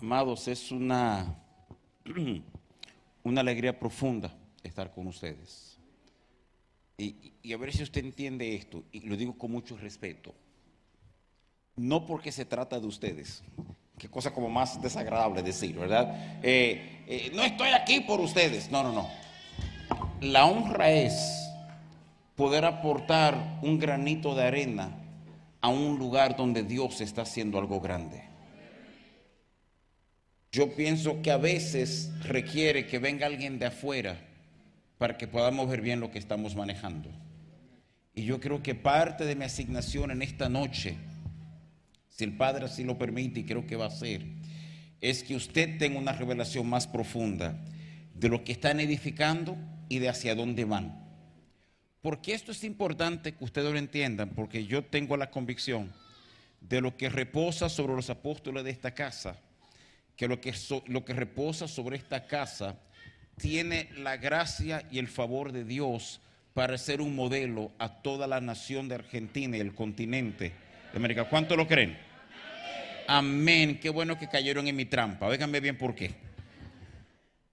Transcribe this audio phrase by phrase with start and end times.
[0.00, 1.36] Amados, es una,
[3.22, 5.78] una alegría profunda estar con ustedes.
[6.96, 10.34] Y, y, a ver si usted entiende esto, y lo digo con mucho respeto.
[11.76, 13.42] No porque se trata de ustedes,
[13.98, 16.40] qué cosa como más desagradable decir, ¿verdad?
[16.42, 19.08] Eh, eh, no estoy aquí por ustedes, no, no, no.
[20.22, 21.14] La honra es
[22.36, 24.96] poder aportar un granito de arena
[25.60, 28.29] a un lugar donde Dios está haciendo algo grande.
[30.52, 34.20] Yo pienso que a veces requiere que venga alguien de afuera
[34.98, 37.08] para que podamos ver bien lo que estamos manejando.
[38.14, 40.96] Y yo creo que parte de mi asignación en esta noche,
[42.08, 44.22] si el Padre así lo permite y creo que va a ser,
[45.00, 47.56] es que usted tenga una revelación más profunda
[48.14, 49.56] de lo que están edificando
[49.88, 51.00] y de hacia dónde van.
[52.02, 55.92] Porque esto es importante que ustedes lo entiendan, porque yo tengo la convicción
[56.60, 59.38] de lo que reposa sobre los apóstoles de esta casa
[60.20, 60.52] que lo que,
[60.88, 62.76] lo que reposa sobre esta casa
[63.38, 66.20] tiene la gracia y el favor de Dios
[66.52, 70.52] para ser un modelo a toda la nación de Argentina y el continente
[70.92, 71.26] de América.
[71.26, 71.98] ¿Cuánto lo creen?
[73.08, 73.80] Amén.
[73.80, 75.26] Qué bueno que cayeron en mi trampa.
[75.26, 76.14] Véganme bien por qué.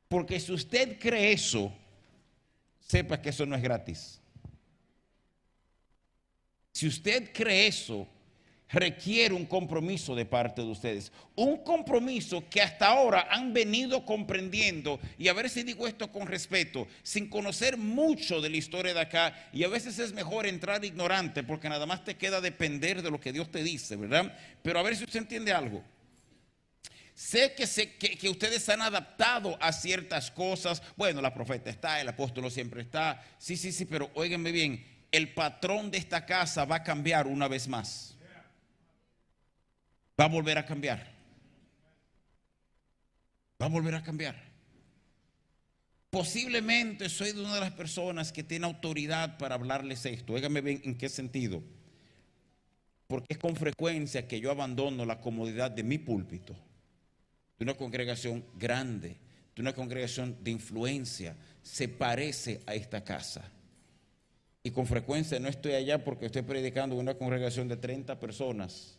[0.09, 1.73] Porque si usted cree eso,
[2.81, 4.19] sepa que eso no es gratis.
[6.73, 8.05] Si usted cree eso,
[8.69, 11.11] requiere un compromiso de parte de ustedes.
[11.35, 16.27] Un compromiso que hasta ahora han venido comprendiendo, y a ver si digo esto con
[16.27, 20.83] respeto, sin conocer mucho de la historia de acá, y a veces es mejor entrar
[20.83, 24.35] ignorante porque nada más te queda depender de lo que Dios te dice, ¿verdad?
[24.61, 25.83] Pero a ver si usted entiende algo.
[27.13, 30.83] Sé que, sé que, ustedes han adaptado a ciertas cosas.
[30.95, 33.23] Bueno, la profeta está, el apóstol siempre está.
[33.39, 37.47] Sí, sí, sí, pero óiganme bien, el patrón de esta casa va a cambiar una
[37.47, 38.16] vez más
[40.19, 41.15] va a volver a cambiar.
[43.61, 44.35] Va a volver a cambiar.
[46.09, 50.35] Posiblemente soy de una de las personas que tiene autoridad para hablarles esto.
[50.35, 51.61] Dígame bien en qué sentido.
[53.07, 56.53] Porque es con frecuencia que yo abandono la comodidad de mi púlpito,
[57.57, 59.17] de una congregación grande,
[59.55, 63.51] de una congregación de influencia, se parece a esta casa.
[64.63, 68.96] Y con frecuencia no estoy allá porque estoy predicando en una congregación de 30 personas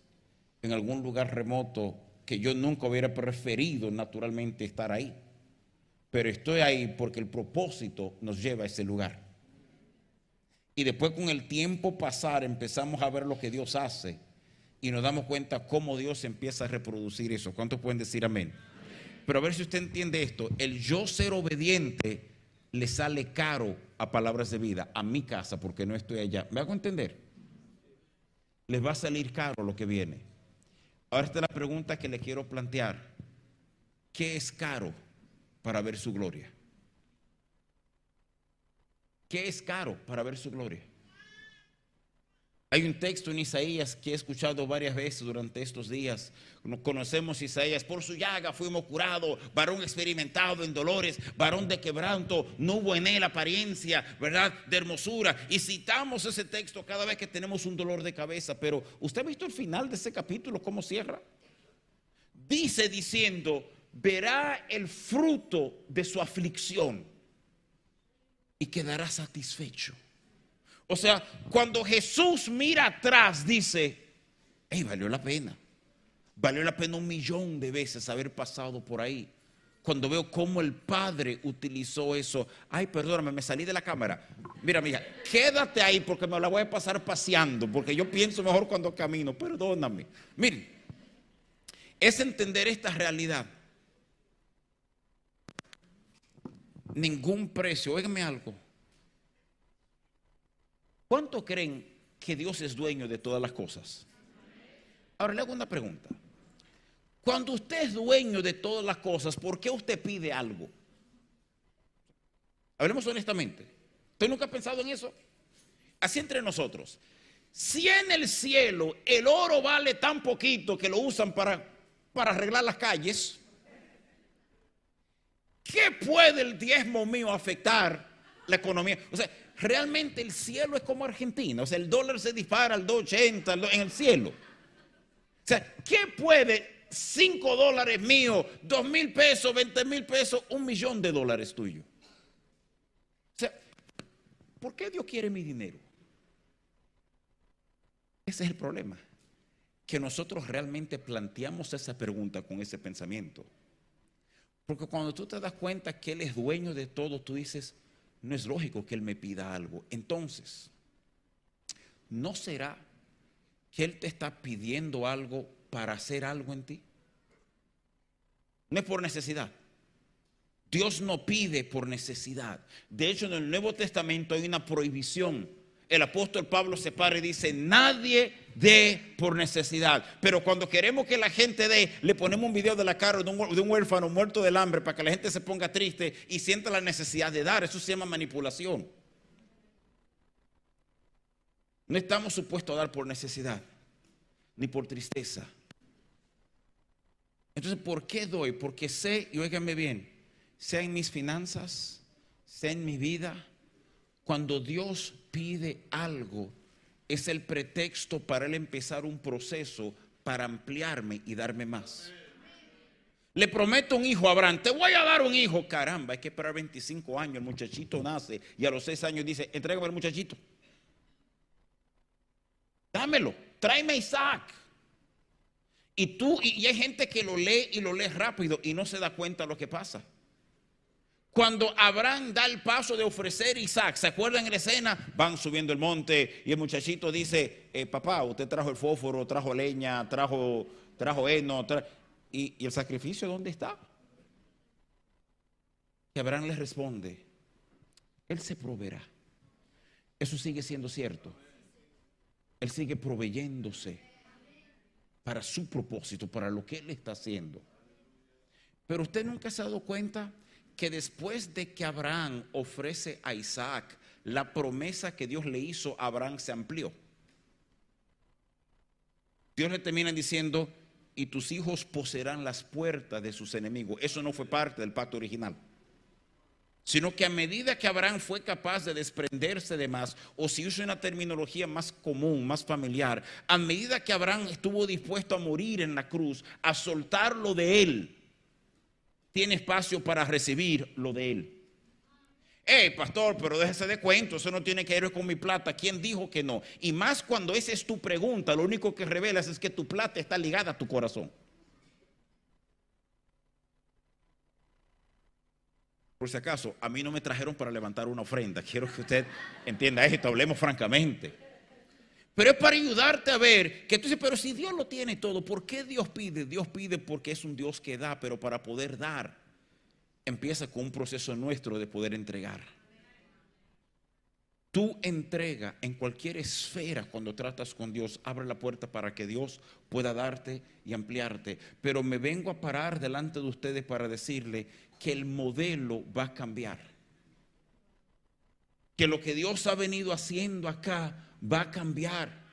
[0.62, 5.14] en algún lugar remoto que yo nunca hubiera preferido naturalmente estar ahí.
[6.10, 9.20] Pero estoy ahí porque el propósito nos lleva a ese lugar.
[10.74, 14.18] Y después con el tiempo pasar empezamos a ver lo que Dios hace
[14.80, 17.52] y nos damos cuenta cómo Dios empieza a reproducir eso.
[17.52, 18.52] ¿Cuántos pueden decir amén?
[19.26, 20.48] Pero a ver si usted entiende esto.
[20.56, 22.28] El yo ser obediente
[22.72, 26.46] le sale caro a palabras de vida, a mi casa, porque no estoy allá.
[26.50, 27.18] ¿Me hago entender?
[28.68, 30.27] Les va a salir caro lo que viene.
[31.10, 33.16] Ahora está la pregunta que le quiero plantear.
[34.12, 34.92] ¿Qué es caro
[35.62, 36.52] para ver su gloria?
[39.28, 40.82] ¿Qué es caro para ver su gloria?
[42.70, 46.32] Hay un texto en Isaías que he escuchado varias veces durante estos días.
[46.82, 52.74] Conocemos Isaías, por su llaga fuimos curados, varón experimentado en dolores, varón de quebranto, no
[52.74, 54.52] hubo en él apariencia, ¿verdad?
[54.66, 55.34] De hermosura.
[55.48, 58.60] Y citamos ese texto cada vez que tenemos un dolor de cabeza.
[58.60, 61.22] Pero ¿usted ha visto el final de ese capítulo, cómo cierra?
[62.34, 67.06] Dice diciendo, verá el fruto de su aflicción
[68.58, 69.94] y quedará satisfecho.
[70.90, 73.96] O sea, cuando Jesús mira atrás, dice,
[74.70, 75.56] hey, valió la pena.
[76.34, 79.28] Valió la pena un millón de veces haber pasado por ahí.
[79.82, 82.48] Cuando veo cómo el Padre utilizó eso.
[82.70, 84.28] Ay, perdóname, me salí de la cámara.
[84.62, 87.70] Mira, mija, quédate ahí porque me la voy a pasar paseando.
[87.70, 89.36] Porque yo pienso mejor cuando camino.
[89.36, 90.06] Perdóname.
[90.36, 90.68] Miren,
[92.00, 93.44] es entender esta realidad.
[96.94, 98.67] Ningún precio, óigame algo
[101.08, 101.86] ¿Cuánto creen
[102.20, 104.06] que Dios es dueño de todas las cosas?
[105.16, 106.10] Ahora le hago una pregunta.
[107.22, 110.68] Cuando usted es dueño de todas las cosas, ¿por qué usted pide algo?
[112.76, 113.66] Hablemos honestamente.
[114.12, 115.12] ¿Usted nunca ha pensado en eso?
[115.98, 116.98] Así entre nosotros.
[117.50, 121.66] Si en el cielo el oro vale tan poquito que lo usan para,
[122.12, 123.40] para arreglar las calles,
[125.64, 128.06] ¿qué puede el diezmo mío afectar
[128.46, 128.98] la economía?
[129.10, 131.62] O sea, realmente el cielo es como Argentina.
[131.62, 134.30] O sea, el dólar se dispara al 2.80 en el cielo.
[134.30, 141.02] O sea, ¿qué puede 5 dólares míos, 2 mil pesos, 20 mil pesos, un millón
[141.02, 141.80] de dólares tuyo?
[141.80, 143.52] O sea,
[144.60, 145.78] ¿por qué Dios quiere mi dinero?
[148.26, 148.98] Ese es el problema.
[149.86, 153.46] que nosotros realmente planteamos esa pregunta con ese pensamiento.
[154.66, 157.74] Porque cuando tú te das cuenta que Él es dueño de todo, tú dices,
[158.22, 159.84] no es lógico que Él me pida algo.
[159.90, 160.70] Entonces,
[162.10, 162.78] ¿no será
[163.70, 166.82] que Él te está pidiendo algo para hacer algo en ti?
[168.70, 169.50] No es por necesidad.
[170.70, 172.60] Dios no pide por necesidad.
[172.90, 175.48] De hecho, en el Nuevo Testamento hay una prohibición.
[175.88, 180.04] El apóstol Pablo se para y dice, nadie dé por necesidad.
[180.20, 183.30] Pero cuando queremos que la gente dé, le ponemos un video de la cara de
[183.30, 186.82] un, huérfano muerto del hambre para que la gente se ponga triste y sienta la
[186.82, 187.64] necesidad de dar.
[187.64, 188.86] Eso se llama manipulación.
[191.86, 193.62] No estamos supuestos a dar por necesidad,
[194.56, 195.48] ni por tristeza.
[197.54, 198.52] Entonces, ¿por qué doy?
[198.52, 200.12] Porque sé, y óigame bien,
[200.58, 202.02] sea en mis finanzas,
[202.44, 203.46] sea en mi vida,
[204.28, 206.50] cuando Dios pide algo,
[207.08, 212.12] es el pretexto para Él empezar un proceso para ampliarme y darme más.
[213.32, 215.66] Le prometo un hijo a Abraham, te voy a dar un hijo.
[215.66, 219.48] Caramba, hay que esperar 25 años, el muchachito nace y a los 6 años dice,
[219.50, 220.36] entrégame al muchachito.
[222.92, 224.42] Dámelo, tráeme a Isaac.
[225.96, 228.98] Y tú, y, hay gente que lo lee y lo lee rápido y no se
[228.98, 230.04] da cuenta de lo que pasa.
[231.30, 235.12] Cuando Abraham da el paso de ofrecer Isaac, ¿se acuerdan en la escena?
[235.14, 239.54] Van subiendo el monte y el muchachito dice, eh, papá, usted trajo el fósforo, trajo
[239.54, 240.66] leña, trajo,
[240.96, 241.66] trajo heno,
[242.30, 243.78] ¿Y, ¿Y el sacrificio dónde está?
[246.14, 247.24] Y Abraham le responde,
[248.28, 249.02] Él se proveerá.
[250.18, 251.32] Eso sigue siendo cierto.
[252.60, 254.00] Él sigue proveyéndose
[255.22, 257.62] para su propósito, para lo que Él está haciendo.
[258.86, 260.32] Pero usted nunca se ha dado cuenta
[260.78, 266.06] que después de que Abraham ofrece a Isaac, la promesa que Dios le hizo a
[266.06, 266.92] Abraham se amplió.
[269.56, 270.72] Dios le termina diciendo,
[271.16, 273.98] y tus hijos poseerán las puertas de sus enemigos.
[274.00, 275.56] Eso no fue parte del pacto original
[276.88, 280.84] sino que a medida que Abraham fue capaz de desprenderse de más, o si usa
[280.84, 285.94] una terminología más común, más familiar, a medida que Abraham estuvo dispuesto a morir en
[285.94, 288.17] la cruz, a soltar lo de él,
[289.38, 291.62] tiene espacio para recibir lo de él.
[292.64, 295.76] Hey, pastor, pero déjese de cuento, eso no tiene que ver con mi plata.
[295.76, 296.60] ¿Quién dijo que no?
[296.80, 300.18] Y más cuando esa es tu pregunta, lo único que revelas es que tu plata
[300.18, 301.30] está ligada a tu corazón.
[306.18, 308.60] Por si acaso, a mí no me trajeron para levantar una ofrenda.
[308.60, 309.24] Quiero que usted
[309.66, 311.32] entienda esto, hablemos francamente.
[312.38, 315.44] Pero es para ayudarte a ver que tú dices, pero si Dios lo tiene todo,
[315.44, 316.44] ¿por qué Dios pide?
[316.44, 319.36] Dios pide porque es un Dios que da, pero para poder dar,
[320.24, 322.60] empieza con un proceso nuestro de poder entregar.
[324.70, 329.60] Tu entrega en cualquier esfera cuando tratas con Dios abre la puerta para que Dios
[329.88, 331.58] pueda darte y ampliarte.
[331.80, 334.68] Pero me vengo a parar delante de ustedes para decirle
[335.00, 336.78] que el modelo va a cambiar.
[338.94, 342.48] Que lo que Dios ha venido haciendo acá va a cambiar.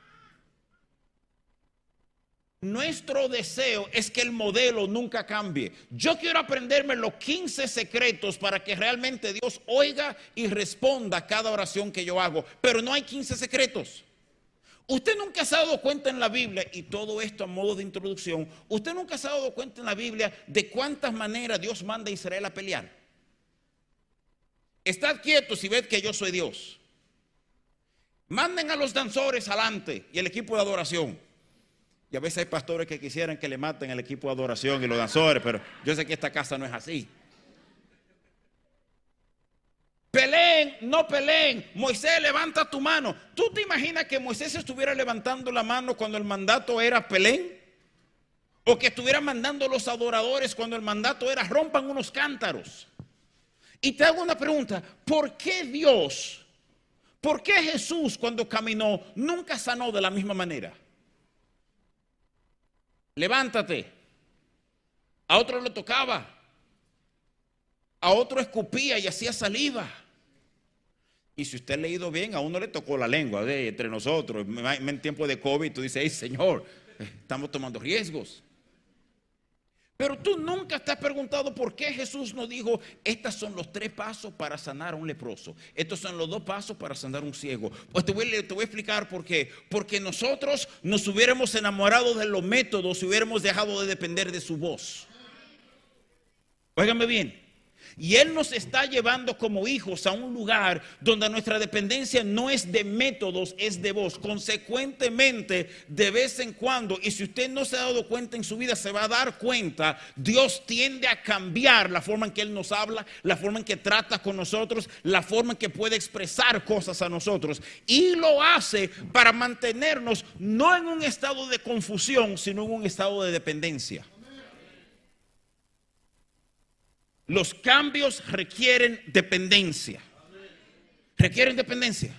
[2.61, 5.71] Nuestro deseo es que el modelo nunca cambie.
[5.91, 11.51] Yo quiero aprenderme los 15 secretos para que realmente Dios oiga y responda a cada
[11.51, 12.43] oración que yo hago.
[12.61, 14.03] Pero no hay 15 secretos.
[14.87, 17.83] Usted nunca se ha dado cuenta en la Biblia, y todo esto a modo de
[17.83, 22.09] introducción, usted nunca se ha dado cuenta en la Biblia de cuántas maneras Dios manda
[22.09, 22.91] a Israel a pelear.
[24.83, 26.79] Estad quietos y ved que yo soy Dios.
[28.27, 31.19] Manden a los danzores adelante y el equipo de adoración.
[32.11, 34.87] Y a veces hay pastores que quisieran que le maten el equipo de adoración y
[34.87, 37.07] los danzores, pero yo sé que esta casa no es así.
[40.15, 41.71] Peleen, no peleen.
[41.75, 43.13] Moisés, levanta tu mano.
[43.35, 47.59] ¿Tú te imaginas que Moisés estuviera levantando la mano cuando el mandato era peleen?
[48.63, 52.87] O que estuviera mandando los adoradores cuando el mandato era rompan unos cántaros.
[53.81, 56.44] Y te hago una pregunta, ¿por qué Dios,
[57.25, 60.71] por qué Jesús cuando caminó nunca sanó de la misma manera?
[63.15, 63.91] Levántate.
[65.27, 66.23] A otro le tocaba.
[67.99, 69.91] A otro escupía y hacía saliva.
[71.35, 74.45] Y si usted ha leído bien, a uno le tocó la lengua de, entre nosotros.
[74.47, 76.63] En tiempo de COVID, tú dices, Señor,
[76.99, 78.43] estamos tomando riesgos.
[79.97, 83.89] Pero tú nunca te has preguntado por qué Jesús nos dijo, estos son los tres
[83.91, 85.55] pasos para sanar a un leproso.
[85.73, 87.71] Estos son los dos pasos para sanar a un ciego.
[87.93, 89.49] Pues te voy, a explicar por qué.
[89.69, 94.57] Porque nosotros nos hubiéramos enamorado de los métodos si hubiéramos dejado de depender de su
[94.57, 95.07] voz.
[96.73, 97.44] Óigame bien.
[97.97, 102.71] Y Él nos está llevando como hijos a un lugar donde nuestra dependencia no es
[102.71, 104.17] de métodos, es de voz.
[104.17, 108.57] Consecuentemente, de vez en cuando, y si usted no se ha dado cuenta en su
[108.57, 112.53] vida, se va a dar cuenta, Dios tiende a cambiar la forma en que Él
[112.53, 116.65] nos habla, la forma en que trata con nosotros, la forma en que puede expresar
[116.65, 117.61] cosas a nosotros.
[117.87, 123.23] Y lo hace para mantenernos no en un estado de confusión, sino en un estado
[123.23, 124.05] de dependencia.
[127.27, 130.01] Los cambios requieren dependencia.
[131.17, 132.15] Requieren dependencia.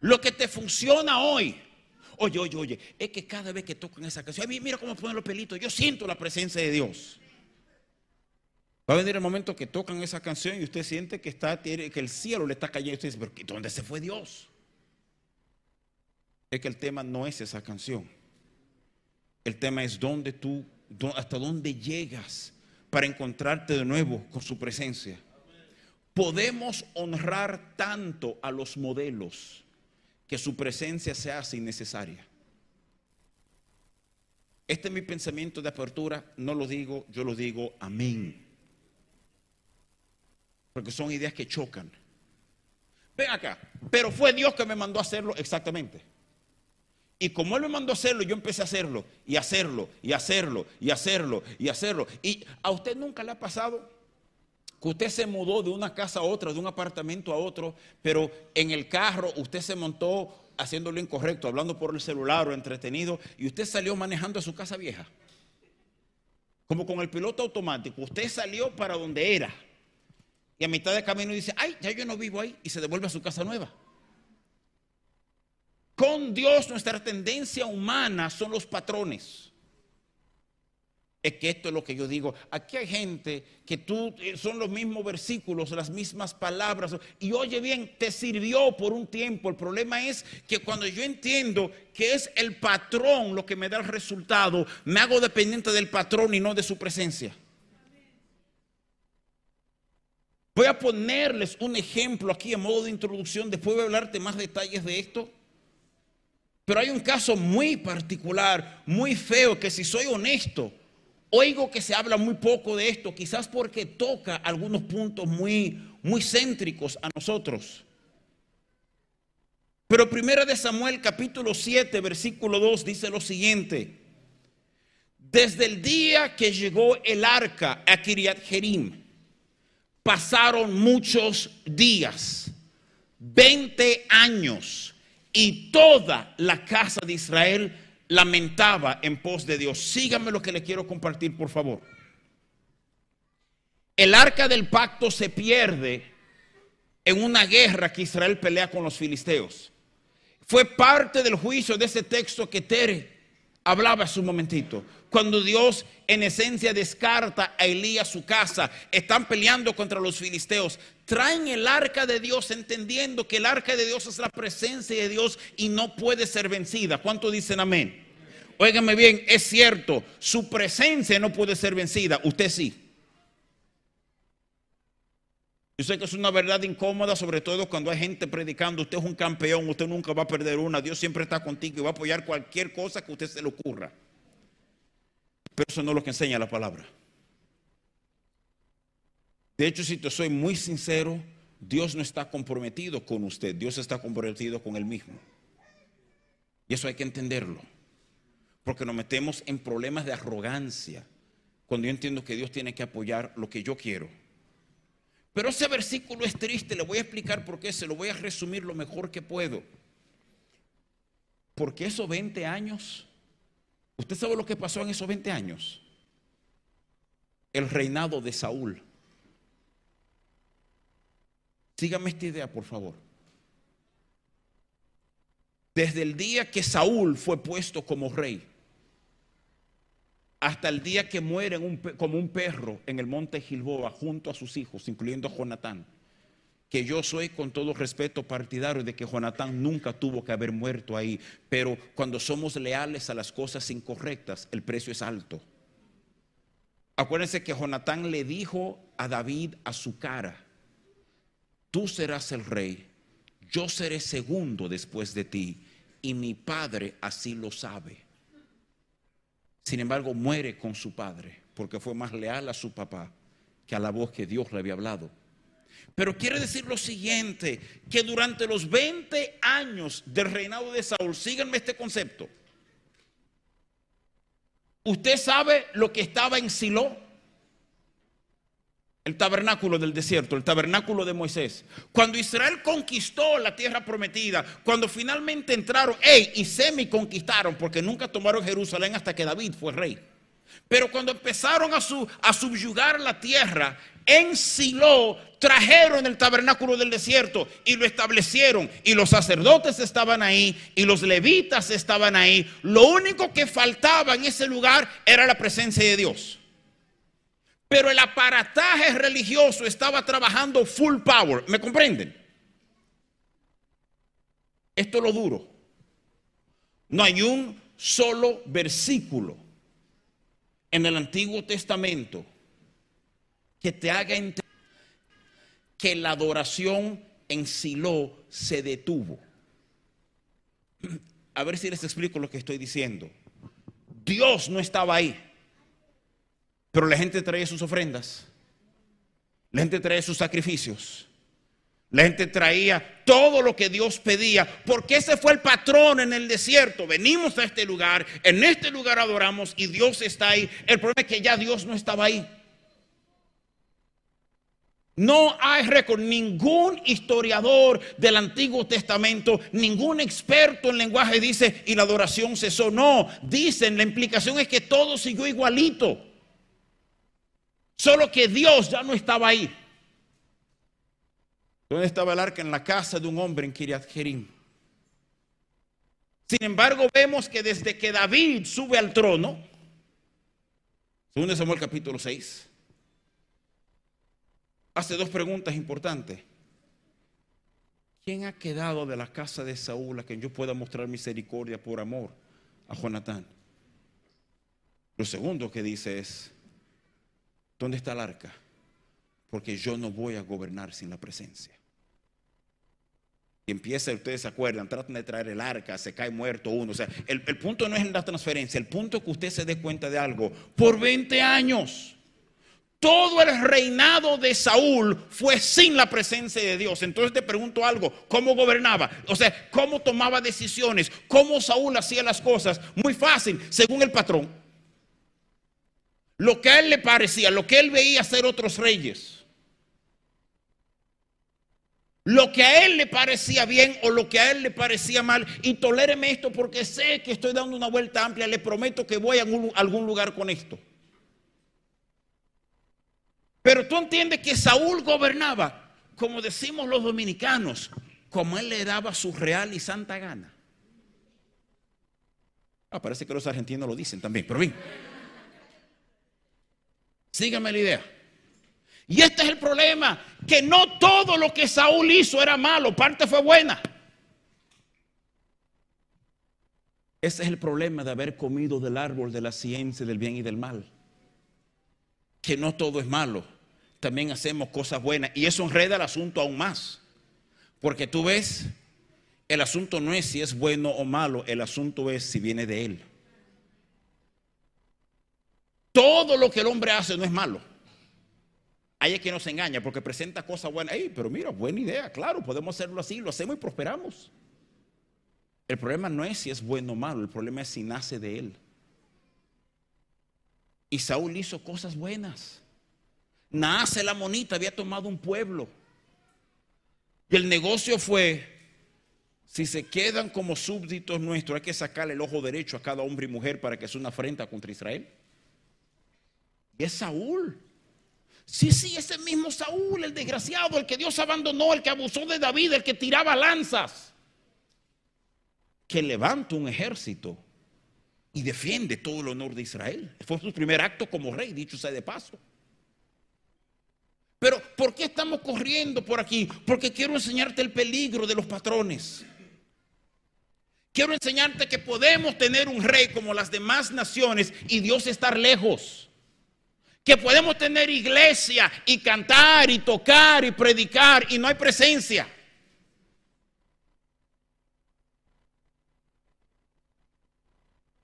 [0.00, 1.60] Lo que te funciona hoy.
[2.18, 5.24] Oye, oye, oye, es que cada vez que tocan esa canción, mira cómo ponen los
[5.24, 7.18] pelitos, yo siento la presencia de Dios.
[8.88, 11.90] Va a venir el momento que tocan esa canción y usted siente que, está, que
[11.94, 12.94] el cielo le está cayendo.
[12.94, 14.48] Usted dice, pero ¿dónde se fue Dios?
[16.50, 18.08] Es que el tema no es esa canción.
[19.42, 20.64] El tema es dónde tú,
[21.16, 22.53] hasta dónde llegas
[22.94, 25.18] para encontrarte de nuevo con su presencia.
[26.14, 29.64] Podemos honrar tanto a los modelos
[30.28, 32.24] que su presencia se hace innecesaria.
[34.68, 38.46] Este es mi pensamiento de apertura, no lo digo, yo lo digo, amén.
[40.72, 41.90] Porque son ideas que chocan.
[43.16, 43.58] Ven acá,
[43.90, 46.00] pero fue Dios que me mandó a hacerlo exactamente.
[47.24, 50.66] Y como Él me mandó a hacerlo, yo empecé a hacerlo, y hacerlo, y hacerlo,
[50.78, 52.06] y hacerlo, y hacerlo.
[52.20, 53.88] Y a usted nunca le ha pasado
[54.78, 58.30] que usted se mudó de una casa a otra, de un apartamento a otro, pero
[58.54, 63.46] en el carro usted se montó haciéndolo incorrecto, hablando por el celular o entretenido, y
[63.46, 65.08] usted salió manejando a su casa vieja.
[66.66, 69.54] Como con el piloto automático, usted salió para donde era.
[70.58, 73.06] Y a mitad de camino dice, ay, ya yo no vivo ahí, y se devuelve
[73.06, 73.72] a su casa nueva.
[75.94, 79.52] Con Dios nuestra tendencia humana son los patrones.
[81.24, 82.34] Es que esto es lo que yo digo.
[82.50, 86.94] Aquí hay gente que tú eh, son los mismos versículos, las mismas palabras.
[87.18, 89.48] Y oye bien, te sirvió por un tiempo.
[89.48, 93.78] El problema es que cuando yo entiendo que es el patrón lo que me da
[93.78, 97.34] el resultado, me hago dependiente del patrón y no de su presencia.
[100.54, 103.50] Voy a ponerles un ejemplo aquí en modo de introducción.
[103.50, 105.30] Después voy a hablarte más detalles de esto.
[106.64, 110.72] Pero hay un caso muy particular, muy feo, que si soy honesto,
[111.30, 116.22] oigo que se habla muy poco de esto, quizás porque toca algunos puntos muy, muy
[116.22, 117.84] céntricos a nosotros.
[119.86, 124.00] Pero primero de Samuel capítulo 7, versículo 2 dice lo siguiente.
[125.18, 129.02] Desde el día que llegó el arca a Kiriat Jerim,
[130.02, 132.50] pasaron muchos días,
[133.18, 134.93] 20 años
[135.34, 137.76] y toda la casa de Israel
[138.08, 139.78] lamentaba en pos de Dios.
[139.78, 141.82] Síganme lo que le quiero compartir, por favor.
[143.96, 146.04] El arca del pacto se pierde
[147.04, 149.72] en una guerra que Israel pelea con los filisteos.
[150.46, 153.13] Fue parte del juicio de ese texto que Tere
[153.64, 154.84] hablaba hace un momentito.
[155.10, 161.48] Cuando Dios en esencia descarta a Elías su casa, están peleando contra los filisteos, traen
[161.48, 165.38] el arca de Dios entendiendo que el arca de Dios es la presencia de Dios
[165.56, 166.98] y no puede ser vencida.
[166.98, 168.04] ¿Cuánto dicen amén?
[168.58, 172.83] Óigame bien, es cierto, su presencia no puede ser vencida, usted sí.
[175.76, 179.04] Yo sé que es una verdad incómoda, sobre todo cuando hay gente predicando, usted es
[179.04, 181.92] un campeón, usted nunca va a perder una, Dios siempre está contigo y va a
[181.92, 183.92] apoyar cualquier cosa que a usted se le ocurra.
[185.52, 186.86] Pero eso no es lo que enseña la palabra.
[189.58, 191.20] De hecho, si te soy muy sincero,
[191.58, 195.14] Dios no está comprometido con usted, Dios está comprometido con él mismo.
[196.68, 197.60] Y eso hay que entenderlo.
[198.62, 201.04] Porque nos metemos en problemas de arrogancia
[201.66, 204.23] cuando yo entiendo que Dios tiene que apoyar lo que yo quiero
[205.34, 208.14] pero ese versículo es triste, le voy a explicar por qué, se lo voy a
[208.14, 209.64] resumir lo mejor que puedo.
[211.56, 213.04] Porque esos 20 años,
[213.96, 215.82] ¿usted sabe lo que pasó en esos 20 años?
[217.52, 218.80] El reinado de Saúl.
[221.76, 222.94] Sígame esta idea, por favor.
[225.74, 228.46] Desde el día que Saúl fue puesto como rey,
[230.44, 231.58] hasta el día que muere
[231.96, 235.86] como un perro en el monte Gilboa junto a sus hijos, incluyendo Jonatán,
[236.68, 240.98] que yo soy con todo respeto partidario de que Jonatán nunca tuvo que haber muerto
[240.98, 245.40] ahí, pero cuando somos leales a las cosas incorrectas, el precio es alto.
[246.94, 250.44] Acuérdense que Jonatán le dijo a David a su cara,
[251.70, 252.86] tú serás el rey,
[253.50, 255.56] yo seré segundo después de ti,
[256.02, 258.03] y mi padre así lo sabe.
[259.64, 263.10] Sin embargo, muere con su padre porque fue más leal a su papá
[263.66, 265.10] que a la voz que Dios le había hablado.
[265.94, 271.58] Pero quiere decir lo siguiente, que durante los 20 años del reinado de Saúl, síganme
[271.58, 272.28] este concepto.
[274.82, 277.03] ¿Usted sabe lo que estaba en Silo?
[279.04, 281.66] El tabernáculo del desierto, el tabernáculo de Moisés.
[281.92, 288.08] Cuando Israel conquistó la tierra prometida, cuando finalmente entraron, ey, y semi conquistaron, porque nunca
[288.08, 289.98] tomaron Jerusalén hasta que David fue rey.
[290.68, 291.78] Pero cuando empezaron a,
[292.22, 298.70] a subyugar la tierra, en Silo trajeron el tabernáculo del desierto y lo establecieron.
[298.84, 302.50] Y los sacerdotes estaban ahí y los levitas estaban ahí.
[302.62, 306.38] Lo único que faltaba en ese lugar era la presencia de Dios.
[307.68, 311.44] Pero el aparataje religioso estaba trabajando full power.
[311.48, 312.14] ¿Me comprenden?
[314.76, 315.48] Esto es lo duro.
[316.88, 319.36] No hay un solo versículo
[320.70, 322.24] en el Antiguo Testamento
[323.60, 324.44] que te haga entender
[325.78, 329.18] que la adoración en Silo se detuvo.
[331.34, 333.10] A ver si les explico lo que estoy diciendo.
[334.04, 335.33] Dios no estaba ahí.
[336.74, 338.26] Pero la gente traía sus ofrendas.
[339.52, 341.06] La gente traía sus sacrificios.
[341.92, 346.26] La gente traía todo lo que Dios pedía, porque ese fue el patrón en el
[346.26, 346.88] desierto.
[346.88, 350.50] Venimos a este lugar, en este lugar adoramos y Dios está ahí.
[350.66, 352.26] El problema es que ya Dios no estaba ahí.
[354.96, 361.84] No hay récord, ningún historiador del Antiguo Testamento, ningún experto en lenguaje dice y la
[361.84, 362.72] adoración cesó.
[362.72, 366.13] No, dicen, la implicación es que todo siguió igualito.
[367.76, 369.52] Solo que Dios ya no estaba ahí.
[371.68, 372.42] ¿Dónde estaba el arca?
[372.42, 374.28] En la casa de un hombre en Kiriat Jerim.
[376.28, 379.38] Sin embargo, vemos que desde que David sube al trono,
[381.12, 382.48] según Samuel capítulo 6,
[384.74, 386.20] hace dos preguntas importantes.
[388.04, 391.80] ¿Quién ha quedado de la casa de Saúl a quien yo pueda mostrar misericordia por
[391.80, 392.10] amor
[392.68, 393.26] a Jonatán?
[394.96, 396.33] Lo segundo que dice es,
[397.58, 398.32] ¿Dónde está el arca?
[399.30, 401.52] Porque yo no voy a gobernar sin la presencia.
[403.46, 406.72] Y empieza, ustedes se acuerdan, tratan de traer el arca, se cae muerto uno.
[406.72, 409.44] O sea, el, el punto no es la transferencia, el punto es que usted se
[409.44, 410.30] dé cuenta de algo.
[410.56, 411.94] Por 20 años,
[412.84, 416.82] todo el reinado de Saúl fue sin la presencia de Dios.
[416.82, 418.90] Entonces te pregunto algo, ¿cómo gobernaba?
[419.08, 420.92] O sea, ¿cómo tomaba decisiones?
[421.08, 422.60] ¿Cómo Saúl hacía las cosas?
[422.74, 424.43] Muy fácil, según el patrón.
[426.16, 429.24] Lo que a él le parecía, lo que él veía hacer otros reyes.
[432.04, 435.26] Lo que a él le parecía bien o lo que a él le parecía mal.
[435.42, 438.26] Y toléreme esto porque sé que estoy dando una vuelta amplia.
[438.26, 440.58] Le prometo que voy a algún lugar con esto.
[443.40, 447.70] Pero tú entiendes que Saúl gobernaba, como decimos los dominicanos,
[448.10, 450.32] como él le daba su real y santa gana.
[452.70, 454.54] Ah, parece que los argentinos lo dicen también, pero bien.
[457.14, 457.84] Síganme la idea.
[458.88, 463.06] Y este es el problema, que no todo lo que Saúl hizo era malo, parte
[463.06, 463.62] fue buena.
[467.00, 470.22] Ese es el problema de haber comido del árbol de la ciencia del bien y
[470.22, 470.68] del mal.
[472.20, 473.24] Que no todo es malo,
[473.78, 476.80] también hacemos cosas buenas y eso enreda el asunto aún más.
[477.60, 478.46] Porque tú ves,
[479.28, 482.64] el asunto no es si es bueno o malo, el asunto es si viene de
[482.64, 482.82] él.
[485.74, 487.40] Todo lo que el hombre hace no es malo.
[488.78, 490.76] Hay es que nos engaña porque presenta cosas buenas.
[490.94, 494.08] pero mira, buena idea, claro, podemos hacerlo así, lo hacemos y prosperamos.
[495.48, 498.20] El problema no es si es bueno o malo, el problema es si nace de
[498.20, 498.36] él.
[500.70, 502.40] Y Saúl hizo cosas buenas.
[503.28, 505.48] Nace la monita, había tomado un pueblo.
[507.08, 508.24] Y el negocio fue,
[509.26, 513.06] si se quedan como súbditos nuestros, hay que sacarle el ojo derecho a cada hombre
[513.06, 514.86] y mujer para que sea una afrenta contra Israel.
[516.58, 517.40] Y es Saúl.
[518.24, 522.18] Sí, sí, ese mismo Saúl, el desgraciado, el que Dios abandonó, el que abusó de
[522.18, 523.92] David, el que tiraba lanzas,
[525.66, 527.18] que levanta un ejército
[528.12, 529.94] y defiende todo el honor de Israel.
[530.06, 532.18] Fue su primer acto como rey, dicho sea de paso.
[534.18, 536.26] Pero ¿por qué estamos corriendo por aquí?
[536.46, 539.04] Porque quiero enseñarte el peligro de los patrones.
[540.72, 545.90] Quiero enseñarte que podemos tener un rey como las demás naciones y Dios estar lejos
[546.84, 552.06] que podemos tener iglesia y cantar y tocar y predicar y no hay presencia.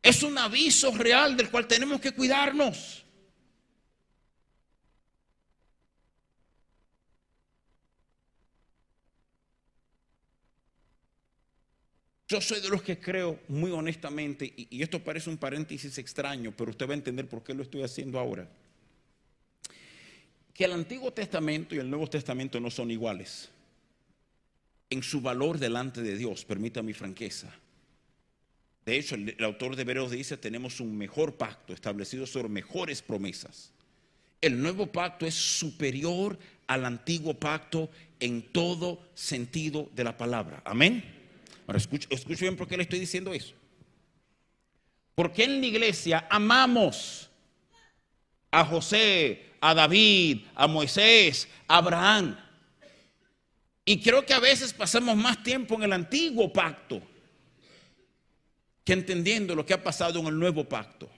[0.02, 3.04] Es un aviso real del cual tenemos que cuidarnos.
[12.28, 16.70] Yo soy de los que creo muy honestamente, y, esto parece un paréntesis extraño, pero
[16.70, 18.48] usted va a entender por qué lo estoy haciendo ahora
[20.60, 23.48] que el Antiguo Testamento y el Nuevo Testamento no son iguales
[24.90, 27.50] en su valor delante de Dios, permita mi franqueza.
[28.84, 33.72] De hecho, el, autor de Hebreos dice, tenemos un mejor pacto establecido sobre mejores promesas.
[34.42, 40.60] El nuevo pacto es superior al antiguo pacto en todo sentido de la palabra.
[40.66, 41.02] Amén.
[41.66, 41.80] Ahora
[42.38, 43.54] bien por qué le estoy diciendo eso.
[45.14, 47.30] Porque en la iglesia amamos
[48.50, 52.36] a José, a David, a Moisés, a Abraham.
[53.84, 57.02] Y creo que a veces pasamos más tiempo en el antiguo pacto
[58.84, 61.10] que entendiendo lo que ha pasado en el nuevo pacto.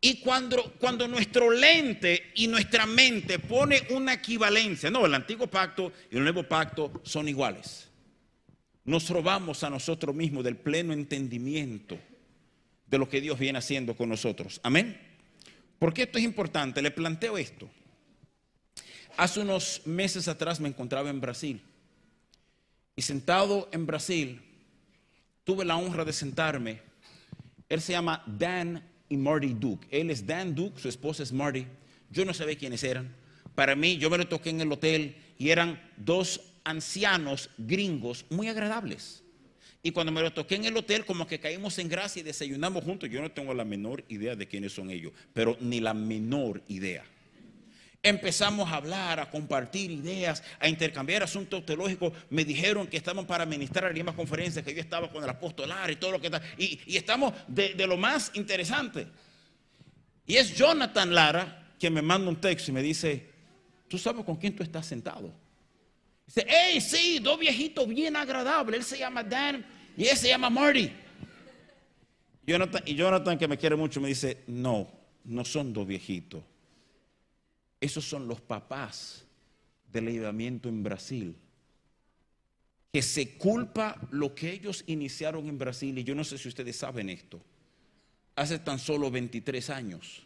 [0.00, 5.92] Y cuando, cuando nuestro lente y nuestra mente pone una equivalencia, no, el antiguo pacto
[6.10, 7.88] y el nuevo pacto son iguales
[8.84, 11.98] nos robamos a nosotros mismos del pleno entendimiento
[12.86, 14.60] de lo que Dios viene haciendo con nosotros.
[14.62, 15.00] Amén.
[15.78, 16.82] ¿Por qué esto es importante?
[16.82, 17.68] Le planteo esto.
[19.16, 21.62] Hace unos meses atrás me encontraba en Brasil
[22.96, 24.42] y sentado en Brasil
[25.44, 26.80] tuve la honra de sentarme.
[27.68, 29.86] Él se llama Dan y Marty Duke.
[29.90, 31.66] Él es Dan Duke, su esposa es Marty.
[32.10, 33.14] Yo no sabía quiénes eran.
[33.54, 38.48] Para mí, yo me lo toqué en el hotel y eran dos ancianos gringos muy
[38.48, 39.23] agradables.
[39.86, 42.82] Y cuando me lo toqué en el hotel, como que caímos en gracia y desayunamos
[42.82, 43.10] juntos.
[43.10, 47.04] Yo no tengo la menor idea de quiénes son ellos, pero ni la menor idea.
[48.02, 52.14] Empezamos a hablar, a compartir ideas, a intercambiar asuntos teológicos.
[52.30, 55.90] Me dijeron que estaban para ministrar la misma conferencia, que yo estaba con el apostolar
[55.90, 56.40] y todo lo que está.
[56.56, 59.06] Y, estamos de, de lo más interesante.
[60.26, 63.28] Y es Jonathan Lara que me manda un texto y me dice,
[63.86, 65.43] ¿tú sabes con quién tú estás sentado?
[66.26, 68.80] Dice, hey, sí, dos viejitos bien agradables.
[68.80, 69.64] Él se llama Dan
[69.96, 70.90] y él se llama Marty.
[72.46, 74.90] Jonathan, y Jonathan, que me quiere mucho, me dice, no,
[75.24, 76.42] no son dos viejitos.
[77.80, 79.24] Esos son los papás
[79.90, 81.36] del ayudamiento en Brasil.
[82.92, 85.98] Que se culpa lo que ellos iniciaron en Brasil.
[85.98, 87.40] Y yo no sé si ustedes saben esto.
[88.36, 90.22] Hace tan solo 23 años,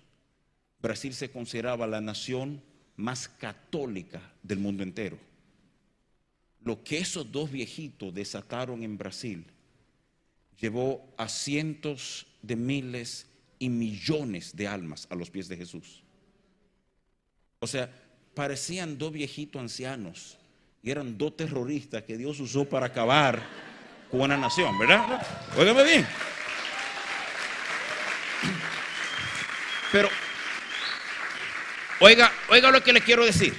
[0.81, 2.63] Brasil se consideraba la nación
[2.97, 5.28] más católica del mundo entero
[6.69, 9.47] lo que esos dos viejitos desataron en Brasil
[10.61, 13.27] llevó a cientos de miles
[13.59, 16.03] y millones de almas a los pies de Jesús.
[17.61, 17.91] O sea,
[18.35, 20.37] parecían dos viejitos ancianos
[20.83, 23.43] y eran dos terroristas que Dios usó para acabar
[24.11, 25.27] con una nación, ¿verdad?
[25.57, 26.07] Óigame bien.
[29.91, 30.11] Pero,
[32.01, 33.55] oiga, oiga lo que le quiero decir.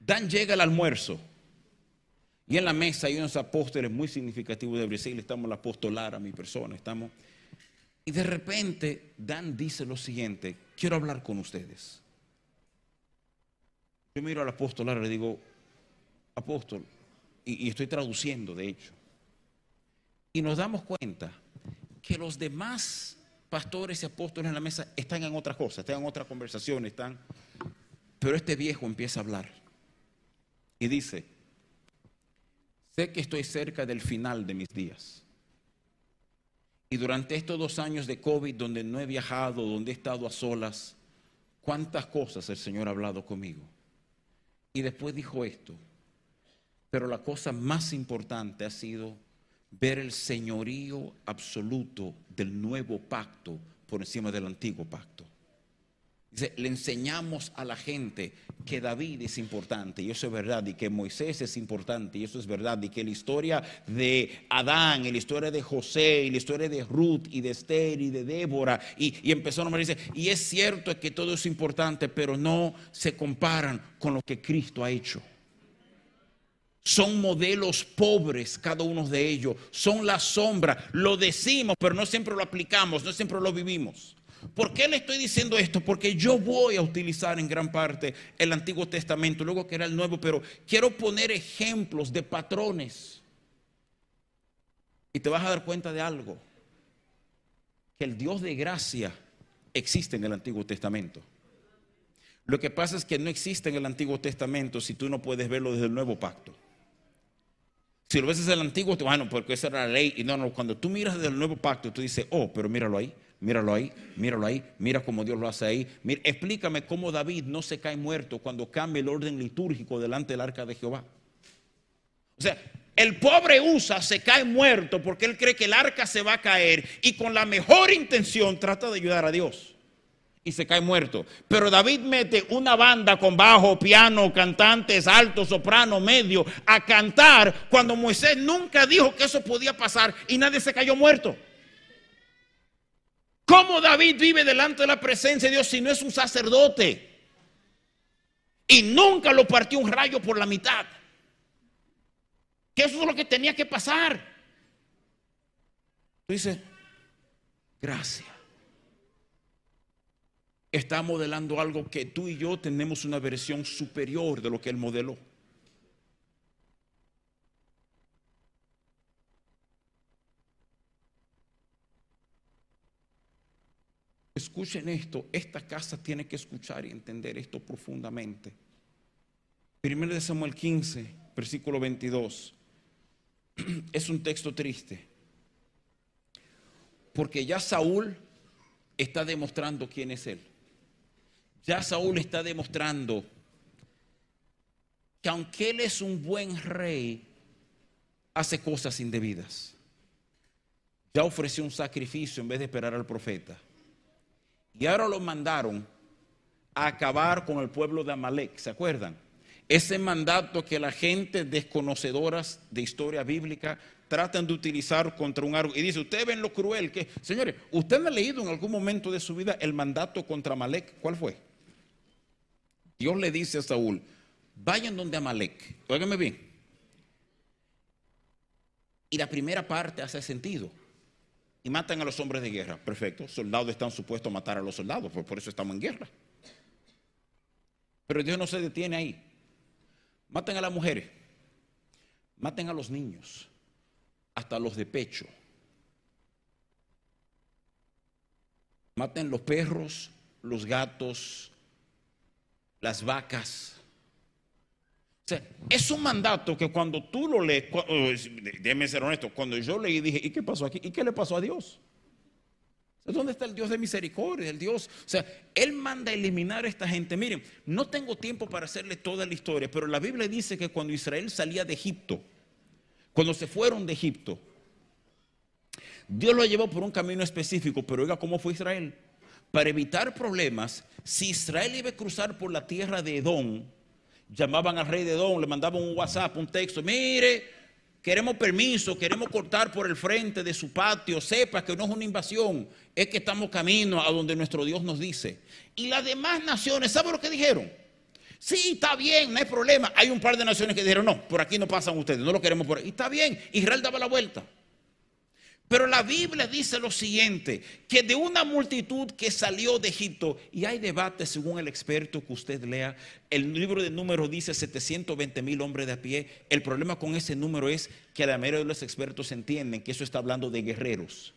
[0.00, 1.20] Dan llega al almuerzo
[2.46, 5.18] y en la mesa hay unos apóstoles muy significativos de Brasil.
[5.18, 7.10] Estamos el apóstol Lara, mi persona, estamos.
[8.04, 12.00] Y de repente Dan dice lo siguiente, quiero hablar con ustedes.
[14.14, 15.40] Yo miro al apóstol Lara y le digo,
[16.34, 16.84] apóstol,
[17.44, 18.92] y, y estoy traduciendo de hecho.
[20.32, 21.32] Y nos damos cuenta
[22.02, 23.16] que los demás
[23.48, 27.18] pastores y apóstoles en la mesa están en otras cosas, están en otras conversaciones, están...
[28.18, 29.50] Pero este viejo empieza a hablar
[30.78, 31.24] y dice,
[32.96, 35.22] sé que estoy cerca del final de mis días.
[36.90, 40.30] Y durante estos dos años de COVID, donde no he viajado, donde he estado a
[40.30, 40.94] solas,
[41.60, 43.62] cuántas cosas el Señor ha hablado conmigo.
[44.72, 45.74] Y después dijo esto,
[46.90, 49.16] pero la cosa más importante ha sido
[49.70, 55.24] ver el señorío absoluto del nuevo pacto por encima del antiguo pacto
[56.56, 58.32] le enseñamos a la gente
[58.64, 62.38] que David es importante y eso es verdad, y que Moisés es importante y eso
[62.38, 66.38] es verdad, y que la historia de Adán, y la historia de José, y la
[66.38, 70.28] historia de Ruth, y de Esther, y de Débora, y, empezó a nombrar, dice, y
[70.28, 74.90] es cierto que todo es importante, pero no se comparan con lo que Cristo ha
[74.90, 75.20] hecho.
[76.82, 82.34] Son modelos pobres cada uno de ellos, son la sombra, lo decimos, pero no siempre
[82.34, 84.16] lo aplicamos, no siempre lo vivimos.
[84.52, 85.80] ¿Por qué le estoy diciendo esto?
[85.80, 89.96] Porque yo voy a utilizar en gran parte el Antiguo Testamento, luego que era el
[89.96, 93.22] Nuevo, pero quiero poner ejemplos de patrones.
[95.12, 96.36] Y te vas a dar cuenta de algo,
[97.96, 99.12] que el Dios de gracia
[99.72, 101.22] existe en el Antiguo Testamento.
[102.46, 105.48] Lo que pasa es que no existe en el Antiguo Testamento si tú no puedes
[105.48, 106.54] verlo desde el Nuevo Pacto.
[108.10, 110.12] Si lo ves desde el Antiguo, bueno, porque esa era la ley.
[110.16, 112.98] Y no, no, cuando tú miras desde el Nuevo Pacto, tú dices, oh, pero míralo
[112.98, 115.86] ahí míralo ahí, míralo ahí, mira cómo Dios lo hace ahí.
[116.24, 120.64] explícame cómo David no se cae muerto cuando cambia el orden litúrgico delante del arca
[120.64, 121.04] de Jehová.
[122.38, 122.56] O sea,
[122.96, 126.40] El pobre Usa se cae muerto porque él cree que el arca se va a
[126.40, 129.74] caer y con la mejor intención trata de ayudar a Dios.
[130.46, 131.26] Y se cae muerto.
[131.48, 137.96] Pero David mete una banda con bajo, piano, cantantes, alto, soprano, medio, a cantar cuando
[137.96, 141.36] Moisés nunca dijo que eso podía pasar y nadie se cayó muerto.
[143.44, 147.14] ¿Cómo David vive delante de la presencia de Dios si no es un sacerdote?
[148.66, 150.86] Y nunca lo partió un rayo por la mitad.
[152.74, 154.34] Que eso es lo que tenía que pasar.
[156.26, 156.62] Dice,
[157.80, 158.28] gracias.
[160.72, 164.76] Está modelando algo que tú y yo tenemos una versión superior de lo que él
[164.76, 165.16] modeló.
[174.34, 178.52] Escuchen esto, esta casa tiene que escuchar y entender esto profundamente.
[179.80, 182.54] Primero de Samuel 15, versículo 22.
[183.92, 185.06] Es un texto triste.
[187.12, 188.16] Porque ya Saúl
[188.98, 190.40] está demostrando quién es él.
[191.62, 193.24] Ya Saúl está demostrando
[195.22, 197.24] que aunque él es un buen rey,
[198.34, 199.74] hace cosas indebidas.
[201.14, 203.56] Ya ofreció un sacrificio en vez de esperar al profeta.
[204.78, 205.86] Y ahora lo mandaron
[206.74, 209.16] a acabar con el pueblo de Amalek, ¿se acuerdan?
[209.68, 215.76] Ese mandato que la gente desconocedoras de historia bíblica tratan de utilizar contra un árbol.
[215.76, 217.08] Y dice, ustedes ven lo cruel que...
[217.22, 221.00] Señores, ¿usted ha leído en algún momento de su vida el mandato contra Amalek?
[221.00, 221.36] ¿Cuál fue?
[222.98, 224.02] Dios le dice a Saúl,
[224.54, 225.76] vayan donde Amalek.
[225.88, 226.38] Óigame bien.
[229.08, 230.70] Y la primera parte hace sentido
[231.64, 232.76] y matan a los hombres de guerra.
[232.76, 236.06] Perfecto, soldados están supuestos a matar a los soldados, pues por eso estamos en guerra.
[238.06, 239.32] Pero Dios no se detiene ahí.
[240.28, 241.08] Maten a las mujeres,
[242.36, 243.48] maten a los niños,
[244.34, 245.26] hasta los de pecho.
[248.96, 250.10] Maten los perros,
[250.42, 251.50] los gatos,
[252.80, 253.80] las vacas.
[255.24, 257.84] O sea, es un mandato que cuando tú lo lees, oh,
[258.60, 260.80] déjeme ser honesto, cuando yo leí dije, ¿y qué pasó aquí?
[260.82, 261.80] ¿Y qué le pasó a Dios?
[263.06, 264.50] ¿Dónde está el Dios de misericordia?
[264.50, 267.16] El Dios, o sea, Él manda a eliminar a esta gente.
[267.16, 270.92] Miren, no tengo tiempo para hacerle toda la historia, pero la Biblia dice que cuando
[270.92, 272.22] Israel salía de Egipto,
[273.14, 274.38] cuando se fueron de Egipto,
[276.06, 278.94] Dios lo llevó por un camino específico, pero oiga cómo fue Israel.
[279.50, 283.64] Para evitar problemas, si Israel iba a cruzar por la tierra de Edom,
[284.34, 287.44] llamaban al rey de Don, le mandaban un WhatsApp, un texto, mire,
[288.02, 292.04] queremos permiso, queremos cortar por el frente de su patio, sepa que no es una
[292.04, 295.38] invasión, es que estamos camino a donde nuestro Dios nos dice.
[295.76, 297.70] Y las demás naciones, ¿sabe lo que dijeron?
[298.38, 299.90] Sí, está bien, no hay problema.
[299.96, 302.42] Hay un par de naciones que dijeron, no, por aquí no pasan ustedes, no lo
[302.42, 302.88] queremos por ahí.
[302.88, 304.44] Está bien, Israel daba la vuelta.
[305.68, 310.66] Pero la Biblia dice lo siguiente, que de una multitud que salió de Egipto, y
[310.66, 312.96] hay debate según el experto que usted lea,
[313.30, 317.34] el libro de números dice 720 mil hombres de a pie, el problema con ese
[317.34, 321.32] número es que la mayoría de los expertos entienden que eso está hablando de guerreros.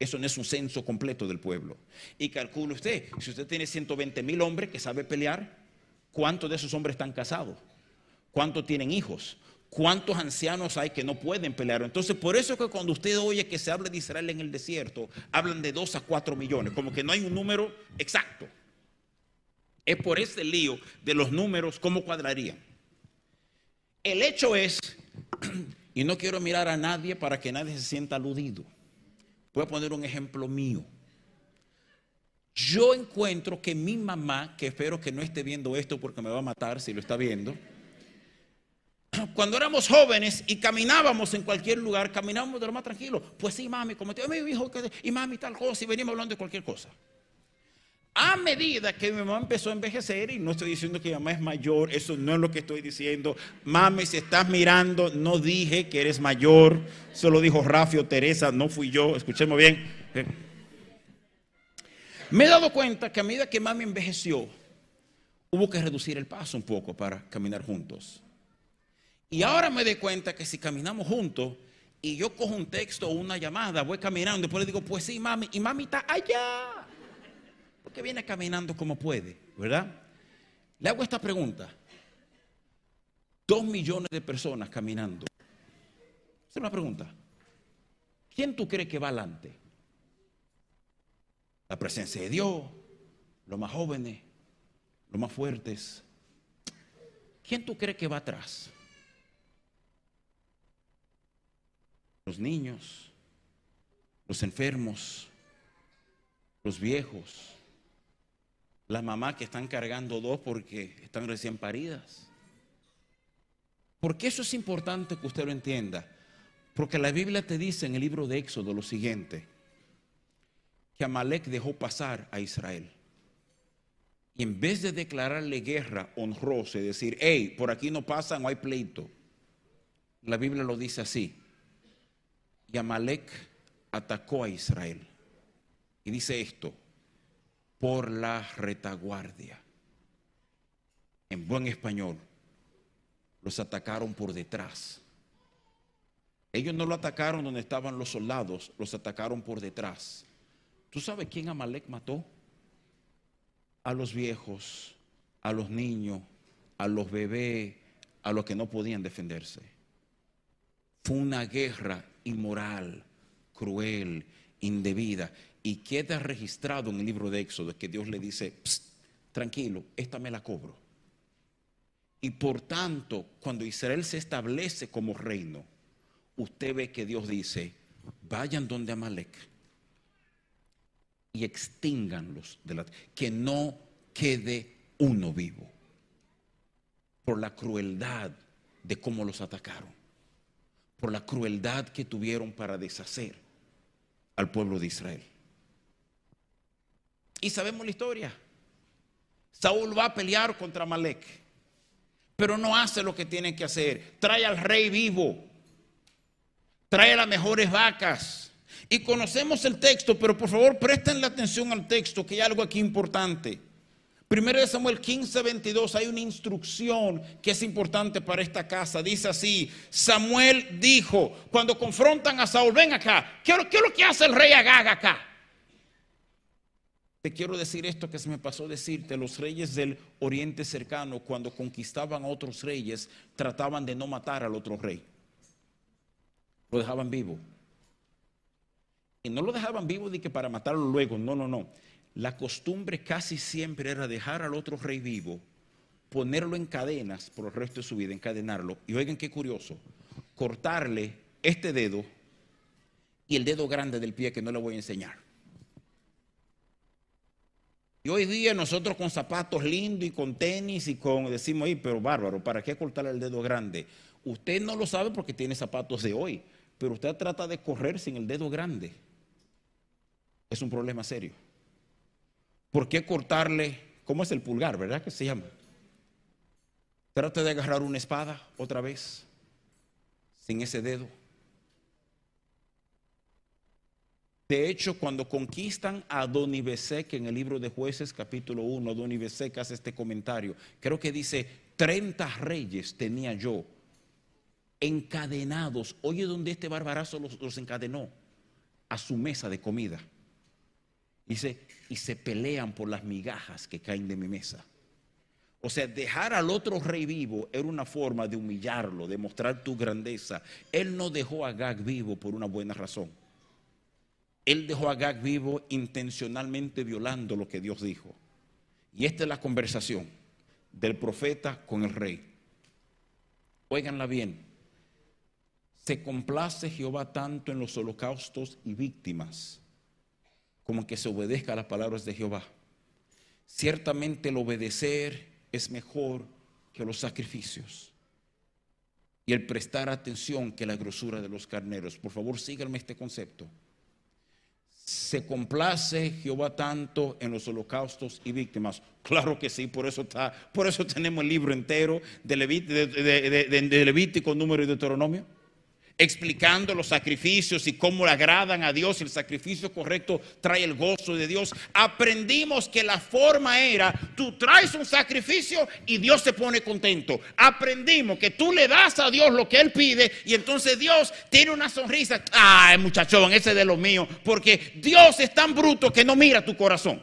[0.00, 1.76] Eso no es un censo completo del pueblo.
[2.18, 5.58] Y calcule usted, si usted tiene 120 mil hombres que sabe pelear,
[6.10, 7.58] ¿cuántos de esos hombres están casados?
[8.32, 9.36] ¿Cuántos tienen hijos?
[9.74, 11.80] ¿Cuántos ancianos hay que no pueden pelear?
[11.80, 14.52] Entonces, por eso es que cuando usted oye que se habla de Israel en el
[14.52, 18.46] desierto, hablan de 2 a 4 millones, como que no hay un número exacto.
[19.86, 22.58] Es por ese lío de los números, ¿cómo cuadrarían?
[24.02, 24.78] El hecho es,
[25.94, 28.64] y no quiero mirar a nadie para que nadie se sienta aludido.
[29.54, 30.84] Voy a poner un ejemplo mío.
[32.54, 36.40] Yo encuentro que mi mamá, que espero que no esté viendo esto porque me va
[36.40, 37.54] a matar si lo está viendo,
[39.34, 43.20] cuando éramos jóvenes y caminábamos en cualquier lugar, caminábamos de lo más tranquilo.
[43.38, 44.70] Pues sí, mami, como te mi hijo,
[45.02, 46.88] y mami tal cosa, y veníamos hablando de cualquier cosa.
[48.14, 51.32] A medida que mi mamá empezó a envejecer, y no estoy diciendo que mi mamá
[51.32, 53.36] es mayor, eso no es lo que estoy diciendo.
[53.64, 56.80] Mami, si estás mirando, no dije que eres mayor,
[57.14, 59.90] solo dijo Rafio Teresa, no fui yo, escuchemos bien.
[62.30, 64.46] Me he dado cuenta que a medida que mami envejeció,
[65.50, 68.22] hubo que reducir el paso un poco para caminar juntos.
[69.32, 71.56] Y ahora me doy cuenta que si caminamos juntos
[72.02, 75.18] y yo cojo un texto o una llamada, voy caminando, después le digo, pues sí,
[75.18, 76.86] mami, y mami está allá.
[77.82, 79.90] Porque viene caminando como puede, ¿verdad?
[80.78, 81.66] Le hago esta pregunta.
[83.48, 85.24] Dos millones de personas caminando.
[86.50, 87.10] Es una pregunta.
[88.34, 89.58] ¿Quién tú crees que va adelante?
[91.70, 92.64] La presencia de Dios,
[93.46, 94.20] los más jóvenes,
[95.10, 96.04] los más fuertes.
[97.42, 98.70] ¿Quién tú crees que va atrás?
[102.24, 103.10] Los niños,
[104.28, 105.28] los enfermos,
[106.62, 107.56] los viejos,
[108.88, 112.28] las mamás que están cargando dos porque están recién paridas.
[114.00, 116.06] Porque eso es importante que usted lo entienda.
[116.74, 119.44] Porque la Biblia te dice en el libro de Éxodo lo siguiente,
[120.96, 122.90] que Amalek dejó pasar a Israel.
[124.34, 128.48] Y en vez de declararle guerra honrosa y decir, hey, por aquí no pasa, no
[128.48, 129.08] hay pleito,
[130.22, 131.34] la Biblia lo dice así.
[132.72, 133.30] Y Amalek
[133.90, 135.06] atacó a Israel.
[136.04, 136.72] Y dice esto,
[137.78, 139.60] por la retaguardia.
[141.28, 142.16] En buen español,
[143.42, 145.00] los atacaron por detrás.
[146.52, 150.24] Ellos no lo atacaron donde estaban los soldados, los atacaron por detrás.
[150.90, 152.24] ¿Tú sabes quién Amalek mató?
[153.84, 154.94] A los viejos,
[155.40, 156.22] a los niños,
[156.78, 157.74] a los bebés,
[158.22, 159.60] a los que no podían defenderse.
[161.02, 163.04] Fue una guerra inmoral,
[163.54, 164.24] cruel,
[164.60, 165.32] indebida.
[165.62, 168.52] Y queda registrado en el libro de Éxodo que Dios le dice,
[169.32, 170.76] tranquilo, esta me la cobro.
[172.20, 175.64] Y por tanto, cuando Israel se establece como reino,
[176.36, 177.72] usted ve que Dios dice,
[178.28, 179.48] vayan donde Amalek
[181.32, 183.76] y extínganlos de la que no
[184.12, 185.68] quede uno vivo
[187.24, 188.30] por la crueldad
[188.82, 189.90] de cómo los atacaron,
[191.02, 193.34] por la crueldad que tuvieron para deshacer
[194.36, 195.22] al pueblo de Israel.
[197.40, 198.32] Y sabemos la historia.
[199.50, 201.42] Saúl va a pelear contra Amalek
[202.36, 204.14] pero no hace lo que tiene que hacer.
[204.20, 205.44] Trae al rey vivo,
[206.88, 208.52] trae las mejores vacas.
[208.88, 212.62] Y conocemos el texto, pero por favor presten la atención al texto, que hay algo
[212.62, 213.60] aquí importante.
[214.32, 219.02] Primero de Samuel 15, 22, hay una instrucción que es importante para esta casa.
[219.02, 224.24] Dice así, Samuel dijo, cuando confrontan a Saúl, ven acá, ¿qué, es lo que hace
[224.24, 225.18] el rey Agag acá?
[227.20, 231.54] Te quiero decir esto que se me pasó decirte, los reyes del oriente cercano cuando
[231.54, 235.02] conquistaban a otros reyes trataban de no matar al otro rey.
[236.70, 237.38] Lo dejaban vivo.
[239.24, 241.68] Y no lo dejaban vivo de que para matarlo luego, no, no, no.
[242.14, 245.40] La costumbre casi siempre era dejar al otro rey vivo,
[246.10, 248.76] ponerlo en cadenas por el resto de su vida, encadenarlo.
[248.86, 249.78] Y oigan qué curioso,
[250.36, 252.04] cortarle este dedo
[253.26, 255.16] y el dedo grande del pie que no le voy a enseñar.
[258.04, 262.42] Y hoy día nosotros con zapatos lindos y con tenis y con, decimos, pero bárbaro,
[262.42, 263.86] ¿para qué cortarle el dedo grande?
[264.24, 266.42] Usted no lo sabe porque tiene zapatos de hoy,
[266.78, 268.92] pero usted trata de correr sin el dedo grande.
[270.50, 271.32] Es un problema serio.
[272.72, 275.44] ¿Por qué cortarle, cómo es el pulgar, verdad que se llama?
[277.14, 279.24] Trata de agarrar una espada otra vez,
[280.38, 281.06] sin ese dedo.
[284.48, 289.74] De hecho, cuando conquistan a Besek en el libro de jueces capítulo 1, Besek hace
[289.74, 290.56] este comentario.
[290.80, 293.64] Creo que dice, 30 reyes tenía yo
[294.78, 295.96] encadenados.
[296.02, 298.10] Oye, donde este barbarazo los, encadenó
[298.88, 300.00] a su mesa de comida.
[301.24, 301.58] Dice,
[301.92, 304.64] y se pelean por las migajas que caen de mi mesa.
[305.60, 309.76] O sea, dejar al otro rey vivo era una forma de humillarlo, de mostrar tu
[309.76, 310.42] grandeza.
[310.72, 313.10] Él no dejó a Gag vivo por una buena razón.
[314.46, 318.14] Él dejó a Gag vivo intencionalmente violando lo que Dios dijo.
[318.96, 320.08] Y esta es la conversación
[320.72, 322.24] del profeta con el rey.
[323.68, 324.46] Óiganla bien.
[325.84, 329.61] Se complace Jehová tanto en los holocaustos y víctimas
[330.64, 332.44] como que se obedezca a las palabras de Jehová.
[333.46, 336.24] Ciertamente el obedecer es mejor
[336.72, 337.92] que los sacrificios
[339.26, 341.98] y el prestar atención que la grosura de los carneros.
[341.98, 343.48] Por favor, síganme este concepto
[344.84, 348.82] se complace Jehová tanto en los holocaustos y víctimas.
[349.02, 354.34] Claro que sí, por eso está, por eso tenemos el libro entero de, de Levítico,
[354.34, 355.24] número y Deuteronomio
[355.98, 359.00] explicando los sacrificios y cómo le agradan a Dios.
[359.00, 361.54] El sacrificio correcto trae el gozo de Dios.
[361.72, 367.20] Aprendimos que la forma era, tú traes un sacrificio y Dios se pone contento.
[367.36, 371.50] Aprendimos que tú le das a Dios lo que Él pide y entonces Dios tiene
[371.50, 372.22] una sonrisa.
[372.32, 374.08] Ay, muchachón, ese de lo mío.
[374.24, 377.02] Porque Dios es tan bruto que no mira tu corazón.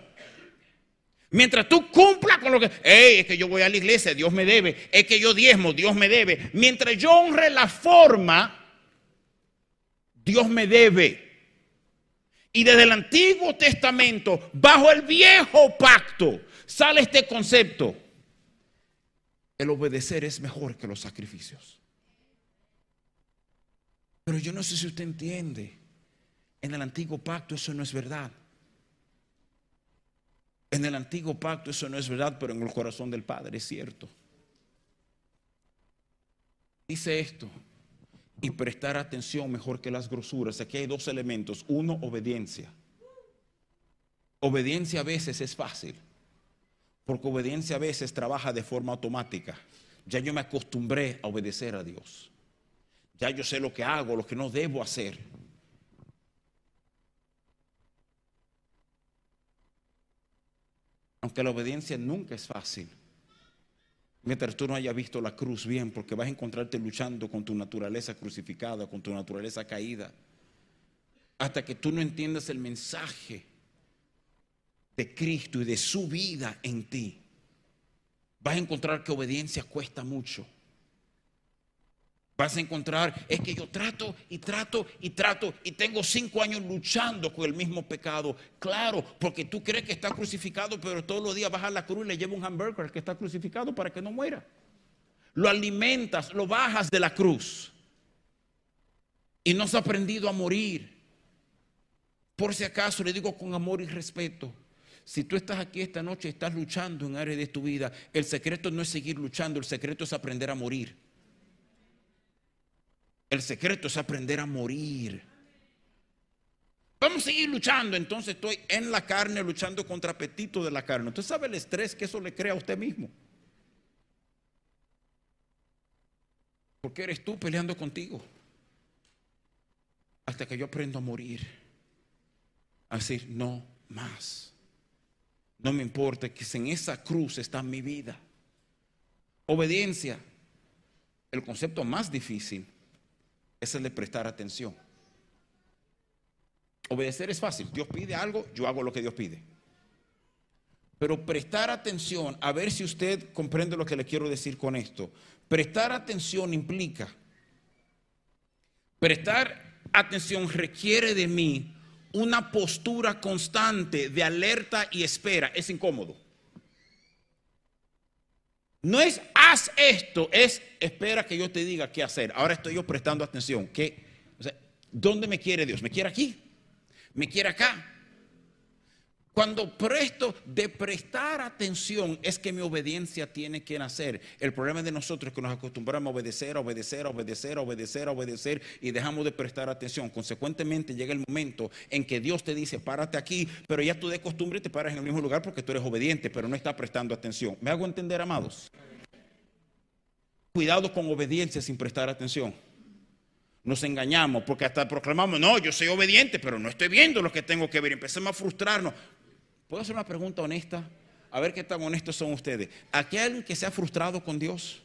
[1.31, 4.33] Mientras tú cumplas con lo que, hey, es que yo voy a la iglesia, Dios
[4.33, 6.49] me debe, es que yo diezmo, Dios me debe.
[6.53, 8.58] Mientras yo honre la forma,
[10.29, 11.27] Dios me debe.
[12.51, 17.95] Y desde el Antiguo Testamento, bajo el viejo pacto, sale este concepto.
[19.57, 21.79] El obedecer es mejor que los sacrificios.
[24.23, 25.77] Pero yo no sé si usted entiende.
[26.61, 28.31] En el antiguo pacto eso no es verdad.
[30.71, 33.67] En el antiguo pacto eso no es verdad, pero en el corazón del Padre es
[33.67, 34.07] cierto.
[36.87, 37.49] Dice esto,
[38.41, 40.61] y prestar atención mejor que las grosuras.
[40.61, 41.65] Aquí hay dos elementos.
[41.67, 42.71] Uno, obediencia.
[44.39, 45.95] Obediencia a veces es fácil,
[47.03, 49.55] porque obediencia a veces trabaja de forma automática.
[50.05, 52.31] Ya yo me acostumbré a obedecer a Dios.
[53.19, 55.19] Ya yo sé lo que hago, lo que no debo hacer.
[61.21, 62.89] Aunque la obediencia nunca es fácil.
[64.29, 67.55] Mientras tú no hayas visto la cruz bien, porque vas a encontrarte luchando con tu
[67.55, 70.13] naturaleza crucificada, con tu naturaleza caída.
[71.39, 73.43] Hasta que tú no entiendas el mensaje
[74.95, 77.23] de Cristo y de su vida en ti.
[78.39, 80.45] Vas a encontrar que obediencia cuesta mucho.
[82.39, 86.61] Vas a encontrar, es que yo trato y trato y trato y tengo cinco años
[86.61, 88.33] luchando con el mismo pecado.
[88.59, 92.05] Claro, porque tú crees que está crucificado, pero todos los días vas a la cruz
[92.05, 94.47] y le lleva un hamburger al que está crucificado para que no muera.
[95.33, 97.73] Lo alimentas, lo bajas de la cruz.
[99.43, 100.97] Y no has aprendido a morir.
[102.37, 104.53] Por si acaso le digo con amor y respeto.
[105.03, 108.71] Si tú estás aquí esta noche, estás luchando en área de tu vida, el secreto
[108.71, 111.08] no es seguir luchando, el secreto es aprender a morir.
[113.29, 115.21] El secreto es aprender a morir.
[116.99, 117.95] Vamos a seguir luchando.
[117.95, 121.09] Entonces estoy en la carne luchando contra apetito de la carne.
[121.09, 123.09] Usted sabe el estrés que eso le crea a usted mismo.
[126.81, 128.23] Porque eres tú peleando contigo.
[130.25, 131.47] Hasta que yo aprendo a morir.
[132.89, 134.51] A decir, no más.
[135.59, 138.17] No me importa que en esa cruz está mi vida.
[139.45, 140.19] Obediencia.
[141.31, 142.65] El concepto más difícil
[143.59, 144.75] es el de prestar atención.
[146.89, 147.69] Obedecer es fácil.
[147.71, 149.43] Dios pide algo, yo hago lo que Dios pide.
[150.97, 155.11] Pero prestar atención, a ver si usted comprende lo que le quiero decir con esto.
[155.47, 157.07] Prestar atención implica,
[158.99, 161.75] prestar atención requiere de mí
[162.13, 165.47] una postura constante de alerta y espera.
[165.47, 166.28] Es incómodo.
[168.81, 172.31] No es haz esto, es espera que yo te diga qué hacer.
[172.35, 173.67] Ahora estoy yo prestando atención.
[173.67, 174.05] ¿Qué,
[174.91, 175.81] ¿Dónde me quiere Dios?
[175.81, 176.41] ¿Me quiere aquí?
[177.13, 177.98] ¿Me quiere acá?
[179.39, 184.19] Cuando presto de prestar atención es que mi obediencia tiene que nacer.
[184.37, 188.91] El problema de nosotros es que nos acostumbramos a obedecer, obedecer, obedecer, obedecer, obedecer y
[188.91, 190.09] dejamos de prestar atención.
[190.09, 194.19] Consecuentemente llega el momento en que Dios te dice, párate aquí, pero ya tú de
[194.19, 197.15] costumbre te paras en el mismo lugar porque tú eres obediente, pero no estás prestando
[197.15, 197.57] atención.
[197.61, 198.69] ¿Me hago entender, amados?
[200.51, 202.53] Cuidado con obediencia sin prestar atención.
[203.63, 207.41] Nos engañamos porque hasta proclamamos, no, yo soy obediente, pero no estoy viendo lo que
[207.41, 207.93] tengo que ver.
[207.93, 208.93] Empezamos a frustrarnos.
[209.69, 210.83] ¿Puedo hacer una pregunta honesta?
[211.29, 212.69] A ver qué tan honestos son ustedes.
[212.91, 214.81] ¿Aquí hay alguien que se ha frustrado con Dios?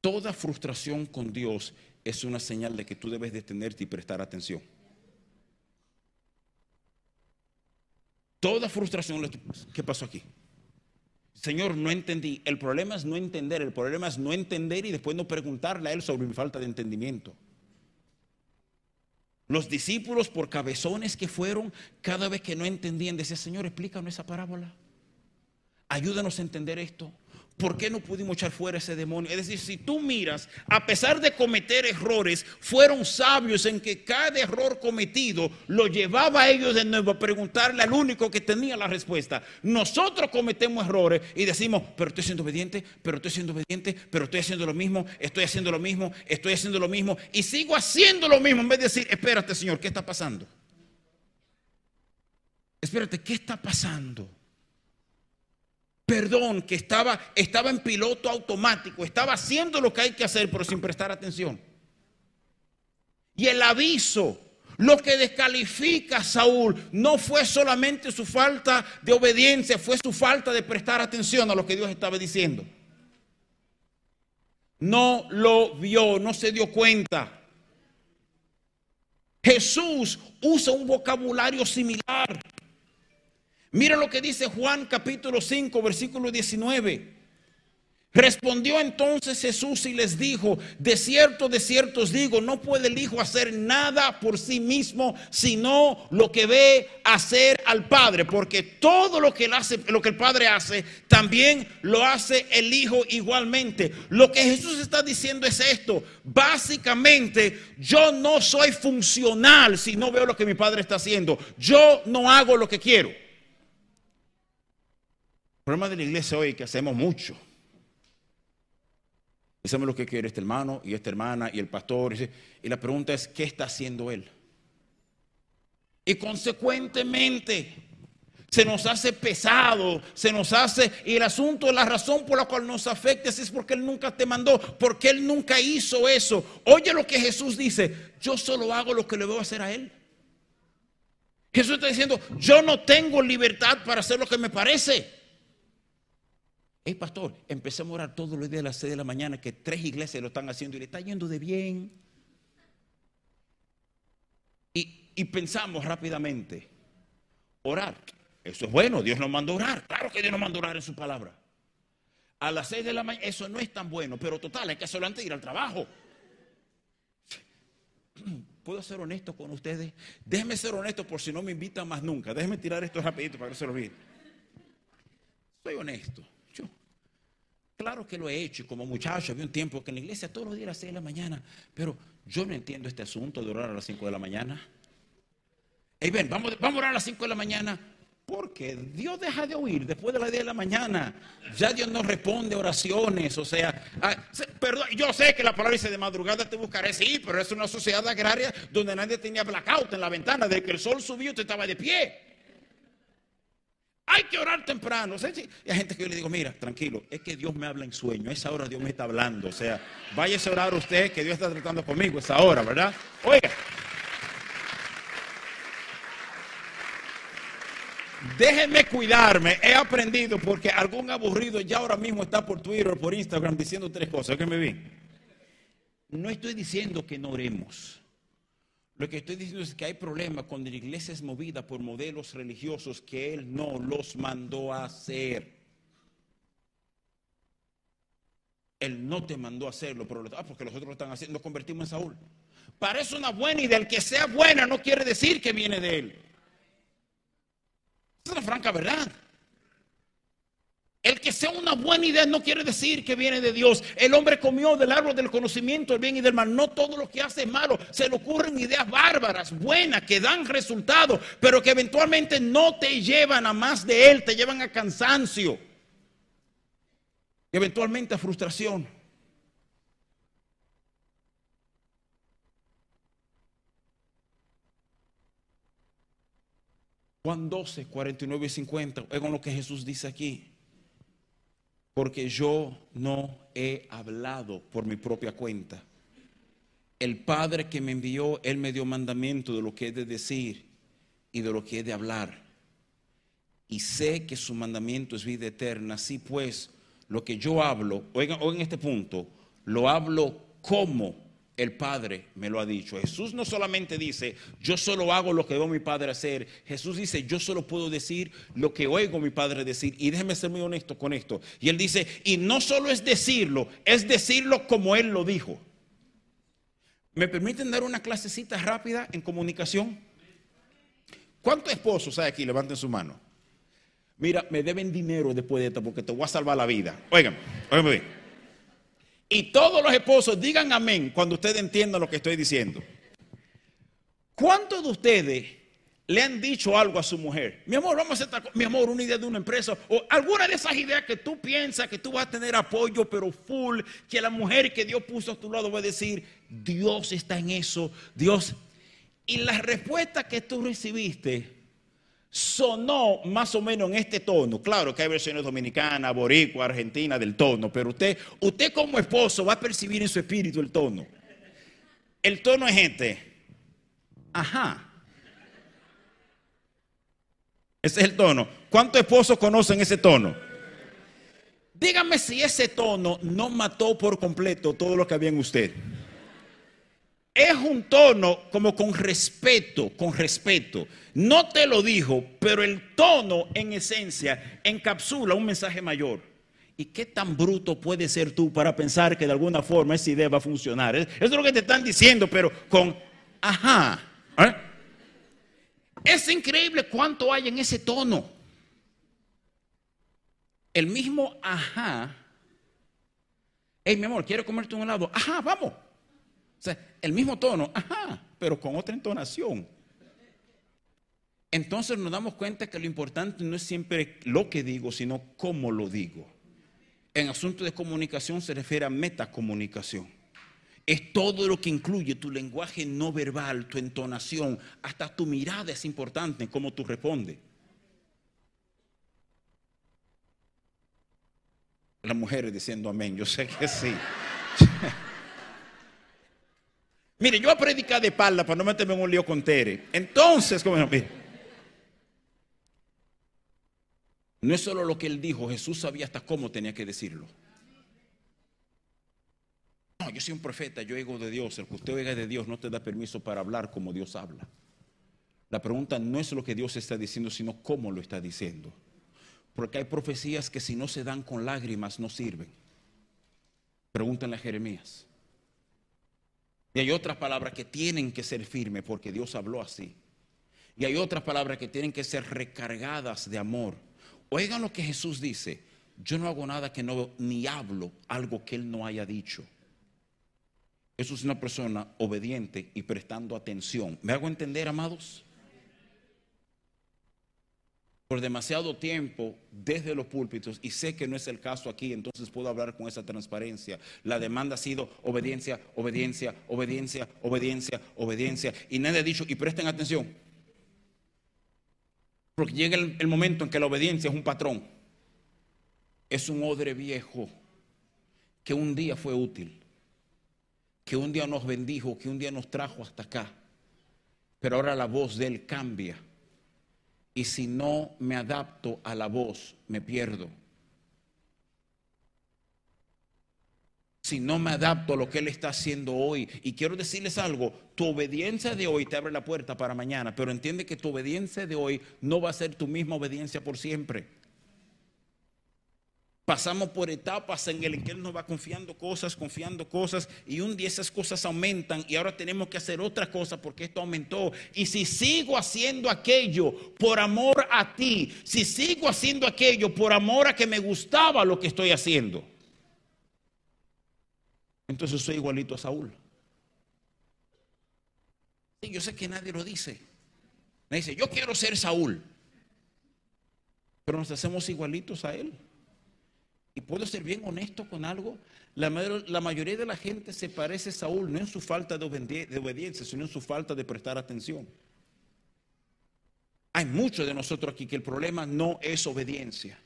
[0.00, 4.62] Toda frustración con Dios es una señal de que tú debes detenerte y prestar atención.
[8.40, 9.30] Toda frustración,
[9.74, 10.22] ¿qué pasó aquí?
[11.40, 12.42] Señor, no entendí.
[12.44, 15.92] El problema es no entender, el problema es no entender y después no preguntarle a
[15.92, 17.34] Él sobre mi falta de entendimiento.
[19.48, 24.26] Los discípulos, por cabezones que fueron, cada vez que no entendían, decían, Señor, explícanos esa
[24.26, 24.74] parábola.
[25.88, 27.12] Ayúdanos a entender esto.
[27.56, 29.30] ¿Por qué no pudimos echar fuera ese demonio?
[29.30, 34.38] Es decir, si tú miras, a pesar de cometer errores, fueron sabios en que cada
[34.38, 38.86] error cometido lo llevaba a ellos de nuevo a preguntarle al único que tenía la
[38.86, 39.42] respuesta.
[39.62, 44.40] Nosotros cometemos errores y decimos, pero estoy siendo obediente, pero estoy siendo obediente, pero estoy
[44.40, 48.38] haciendo lo mismo, estoy haciendo lo mismo, estoy haciendo lo mismo y sigo haciendo lo
[48.38, 50.46] mismo en vez de decir, espérate Señor, ¿qué está pasando?
[52.82, 54.35] Espérate, ¿qué está pasando?
[56.06, 60.64] Perdón, que estaba, estaba en piloto automático, estaba haciendo lo que hay que hacer, pero
[60.64, 61.60] sin prestar atención.
[63.34, 64.40] Y el aviso,
[64.78, 70.52] lo que descalifica a Saúl, no fue solamente su falta de obediencia, fue su falta
[70.52, 72.64] de prestar atención a lo que Dios estaba diciendo.
[74.78, 77.32] No lo vio, no se dio cuenta.
[79.42, 82.40] Jesús usa un vocabulario similar.
[83.76, 87.14] Mira lo que dice Juan capítulo 5, versículo 19.
[88.14, 92.98] Respondió entonces Jesús y les dijo, de cierto, de cierto os digo, no puede el
[92.98, 99.20] Hijo hacer nada por sí mismo, sino lo que ve hacer al Padre, porque todo
[99.20, 103.92] lo que, él hace, lo que el Padre hace, también lo hace el Hijo igualmente.
[104.08, 110.24] Lo que Jesús está diciendo es esto, básicamente yo no soy funcional si no veo
[110.24, 113.25] lo que mi Padre está haciendo, yo no hago lo que quiero.
[115.66, 117.36] El problema de la iglesia hoy es que hacemos mucho
[119.64, 122.14] Hacemos lo que quiere este hermano y esta hermana y el pastor.
[122.14, 124.30] Y la pregunta es, ¿qué está haciendo él?
[126.04, 127.74] Y consecuentemente
[128.48, 132.64] se nos hace pesado, se nos hace, y el asunto, la razón por la cual
[132.64, 136.60] nos afecta es porque Él nunca te mandó, porque Él nunca hizo eso.
[136.62, 139.90] Oye lo que Jesús dice, yo solo hago lo que le a hacer a Él.
[141.52, 145.15] Jesús está diciendo, yo no tengo libertad para hacer lo que me parece.
[146.88, 149.50] Hey, pastor, empecé a orar todos los días a las 6 de la mañana, que
[149.50, 151.90] tres iglesias lo están haciendo y le está yendo de bien.
[154.72, 156.68] Y, pensamos rápidamente,
[157.62, 157.96] orar,
[158.44, 160.94] eso es bueno, Dios nos mandó orar, claro que Dios nos mandó orar en su
[160.94, 161.36] palabra.
[162.38, 164.84] A las 6 de la mañana, eso no es tan bueno, pero total, hay que
[164.84, 165.88] hacerlo antes de ir al trabajo.
[168.62, 169.92] ¿Puedo ser honesto con ustedes?
[170.24, 172.32] Déjenme ser honesto por si no me invitan más nunca.
[172.32, 173.90] Déjenme tirar esto rapidito para que se lo olvide.
[175.64, 176.35] Soy honesto.
[177.76, 180.48] Claro que lo he hecho como muchacho había un tiempo que en la iglesia todos
[180.48, 181.42] los días a las 6 de la mañana,
[181.74, 181.96] pero
[182.26, 184.66] yo no entiendo este asunto de orar a las 5 de la mañana.
[186.00, 187.78] Y ven, vamos, a orar a las 5 de la mañana
[188.24, 191.14] porque Dios deja de oír después de las 10 de la mañana.
[191.56, 193.36] Ya Dios no responde oraciones.
[193.38, 194.16] O sea, ah,
[194.58, 197.68] perdón, yo sé que la palabra dice de madrugada te buscaré, sí, pero es una
[197.68, 200.48] sociedad agraria donde nadie tenía blackout en la ventana.
[200.48, 202.25] De que el sol subió, te estaba de pie.
[204.06, 205.16] Hay que orar temprano.
[205.16, 207.92] Y hay gente que yo le digo, mira, tranquilo, es que Dios me habla en
[207.92, 208.30] sueño.
[208.30, 209.48] Esa hora Dios me está hablando.
[209.48, 209.80] O sea,
[210.14, 212.94] váyase a orar usted que Dios está tratando conmigo esa hora, ¿verdad?
[213.24, 213.50] Oiga.
[218.38, 219.58] Déjenme cuidarme.
[219.62, 223.90] He aprendido porque algún aburrido ya ahora mismo está por Twitter o por Instagram diciendo
[223.90, 224.36] tres cosas.
[224.36, 224.76] ¿Qué me vi?
[226.10, 228.00] No estoy diciendo que no oremos.
[228.98, 232.32] Lo que estoy diciendo es que hay problemas cuando la iglesia es movida por modelos
[232.32, 235.54] religiosos que Él no los mandó a hacer.
[238.80, 241.42] Él no te mandó a hacerlo, pero ah, porque los otros lo están haciendo, nos
[241.42, 242.16] convertimos en Saúl.
[242.78, 246.18] Parece una buena idea, el que sea buena no quiere decir que viene de Él.
[248.24, 249.12] Esa es la franca verdad.
[251.06, 253.80] El que sea una buena idea no quiere decir que viene de Dios.
[253.94, 256.52] El hombre comió del árbol del conocimiento del bien y del mal.
[256.52, 257.78] No todo lo que hace es malo.
[257.92, 263.46] Se le ocurren ideas bárbaras, buenas, que dan resultados, pero que eventualmente no te llevan
[263.46, 265.56] a más de Él, te llevan a cansancio.
[267.52, 268.88] eventualmente a frustración.
[277.22, 279.04] Juan 12, 49 y 50.
[279.08, 280.55] Oigan lo que Jesús dice aquí
[281.96, 285.82] porque yo no he hablado por mi propia cuenta.
[286.98, 290.66] El Padre que me envió, Él me dio mandamiento de lo que he de decir
[291.32, 292.44] y de lo que he de hablar.
[293.66, 295.94] Y sé que su mandamiento es vida eterna.
[295.94, 296.68] Así pues,
[297.08, 299.26] lo que yo hablo, oigan, oigan este punto,
[299.64, 301.14] lo hablo como
[301.56, 303.00] el Padre me lo ha dicho.
[303.00, 306.46] Jesús no solamente dice, yo solo hago lo que veo mi Padre hacer.
[306.66, 309.94] Jesús dice, yo solo puedo decir lo que oigo mi Padre decir.
[309.98, 311.40] Y déjeme ser muy honesto con esto.
[311.58, 315.58] Y él dice, y no solo es decirlo, es decirlo como él lo dijo.
[317.14, 319.98] ¿Me permiten dar una clasecita rápida en comunicación?
[321.40, 322.44] ¿Cuántos esposos hay aquí?
[322.44, 323.18] Levanten su mano.
[324.18, 326.98] Mira, me deben dinero después de esto porque te voy a salvar la vida.
[327.10, 327.34] Oigan,
[327.70, 328.15] oigan bien.
[329.28, 332.82] Y todos los esposos digan amén cuando ustedes entiendan lo que estoy diciendo.
[334.34, 335.46] ¿Cuántos de ustedes
[336.06, 337.62] le han dicho algo a su mujer?
[337.66, 340.54] Mi amor, vamos a hacer, mi amor, una idea de una empresa o alguna de
[340.54, 344.30] esas ideas que tú piensas que tú vas a tener apoyo, pero full, que la
[344.30, 348.54] mujer que Dios puso a tu lado va a decir, Dios está en eso, Dios.
[349.26, 351.55] Y la respuesta que tú recibiste
[352.30, 354.60] sonó más o menos en este tono.
[354.60, 359.54] Claro que hay versiones dominicanas, boricua, argentina del tono, pero usted, usted como esposo va
[359.54, 361.06] a percibir en su espíritu el tono.
[362.22, 363.34] El tono es este.
[364.32, 364.82] Ajá.
[367.80, 368.48] Ese es el tono.
[368.68, 370.34] ¿Cuántos esposos conocen ese tono?
[371.72, 375.72] Dígame si ese tono no mató por completo todo lo que había en usted
[377.36, 380.88] es un tono como con respeto, con respeto.
[381.12, 386.20] No te lo dijo, pero el tono en esencia encapsula un mensaje mayor.
[386.78, 390.30] ¿Y qué tan bruto puedes ser tú para pensar que de alguna forma esa idea
[390.30, 390.96] va a funcionar?
[390.96, 392.96] Eso es lo que te están diciendo, pero con,
[393.42, 394.00] ajá.
[394.38, 394.54] ¿eh?
[396.04, 398.30] Es increíble cuánto hay en ese tono.
[400.72, 402.16] El mismo ajá.
[403.84, 405.10] Hey, mi amor, ¿quiero comerte un helado?
[405.12, 405.72] Ajá, vamos.
[406.58, 409.66] O sea, el mismo tono, ajá, pero con otra entonación.
[411.50, 415.70] Entonces nos damos cuenta que lo importante no es siempre lo que digo, sino cómo
[415.70, 416.26] lo digo.
[417.14, 420.08] En asunto de comunicación se refiere a metacomunicación.
[420.84, 425.84] Es todo lo que incluye tu lenguaje no verbal, tu entonación, hasta tu mirada es
[425.84, 427.38] importante cómo tú respondes.
[432.02, 433.92] Las mujeres diciendo amén, yo sé que sí.
[437.18, 439.86] Mire, yo voy a predicar de espalda para no meterme en un lío con Tere.
[439.92, 440.88] Entonces, ¿cómo no?
[444.42, 447.26] No es solo lo que él dijo, Jesús sabía hasta cómo tenía que decirlo.
[449.98, 451.58] No, yo soy un profeta, yo oigo de Dios.
[451.58, 454.46] El que usted oiga de Dios no te da permiso para hablar como Dios habla.
[455.48, 458.72] La pregunta no es lo que Dios está diciendo, sino cómo lo está diciendo.
[459.54, 462.48] Porque hay profecías que si no se dan con lágrimas no sirven.
[463.92, 465.05] Pregúntenle a Jeremías.
[466.76, 469.94] Y hay otras palabras que tienen que ser firmes porque Dios habló así.
[470.76, 473.76] Y hay otras palabras que tienen que ser recargadas de amor.
[474.28, 475.62] Oigan lo que Jesús dice.
[476.04, 479.42] Yo no hago nada que no, ni hablo algo que Él no haya dicho.
[480.98, 483.98] Eso es una persona obediente y prestando atención.
[484.02, 485.24] ¿Me hago entender, amados?
[488.08, 492.30] Por demasiado tiempo desde los púlpitos, y sé que no es el caso aquí, entonces
[492.30, 493.80] puedo hablar con esa transparencia.
[494.04, 498.54] La demanda ha sido obediencia, obediencia, obediencia, obediencia, obediencia.
[498.70, 500.06] Y nadie ha dicho, y presten atención,
[502.36, 504.62] porque llega el, momento en que la obediencia es un patrón.
[506.10, 507.30] Es un odre viejo
[508.44, 509.58] que un día fue útil,
[510.84, 513.32] que un día nos bendijo, que un día nos trajo hasta acá.
[514.38, 515.98] Pero ahora la voz de Él cambia.
[517.16, 520.30] Y si no me adapto a la voz, me pierdo.
[524.06, 526.28] si no me adapto a lo que Él está haciendo hoy.
[526.44, 530.30] Y quiero decirles algo, tu obediencia de hoy te abre la puerta para mañana, pero
[530.30, 534.06] entiende que tu obediencia de hoy no va a ser tu misma obediencia por siempre.
[536.26, 540.56] Pasamos por etapas en el que Él nos va confiando cosas, confiando cosas, y un
[540.56, 544.32] día esas cosas aumentan y ahora tenemos que hacer otra cosa porque esto aumentó.
[544.52, 550.26] Y si sigo haciendo aquello por amor a ti, si sigo haciendo aquello por amor
[550.26, 552.24] a que me gustaba lo que estoy haciendo,
[554.66, 555.92] entonces soy igualito a Saúl.
[558.62, 559.78] Y yo sé que nadie lo dice.
[560.70, 562.02] Me dice, yo quiero ser Saúl.
[563.84, 565.45] Pero nos hacemos igualitos a él.
[566.56, 568.16] Y puedo ser bien honesto con algo.
[568.54, 572.84] La, mayoría de la gente se parece a Saúl, no en su falta de obediencia,
[572.86, 574.48] sino en su falta de prestar atención.
[576.54, 579.58] Hay muchos de nosotros aquí que el problema no es obediencia.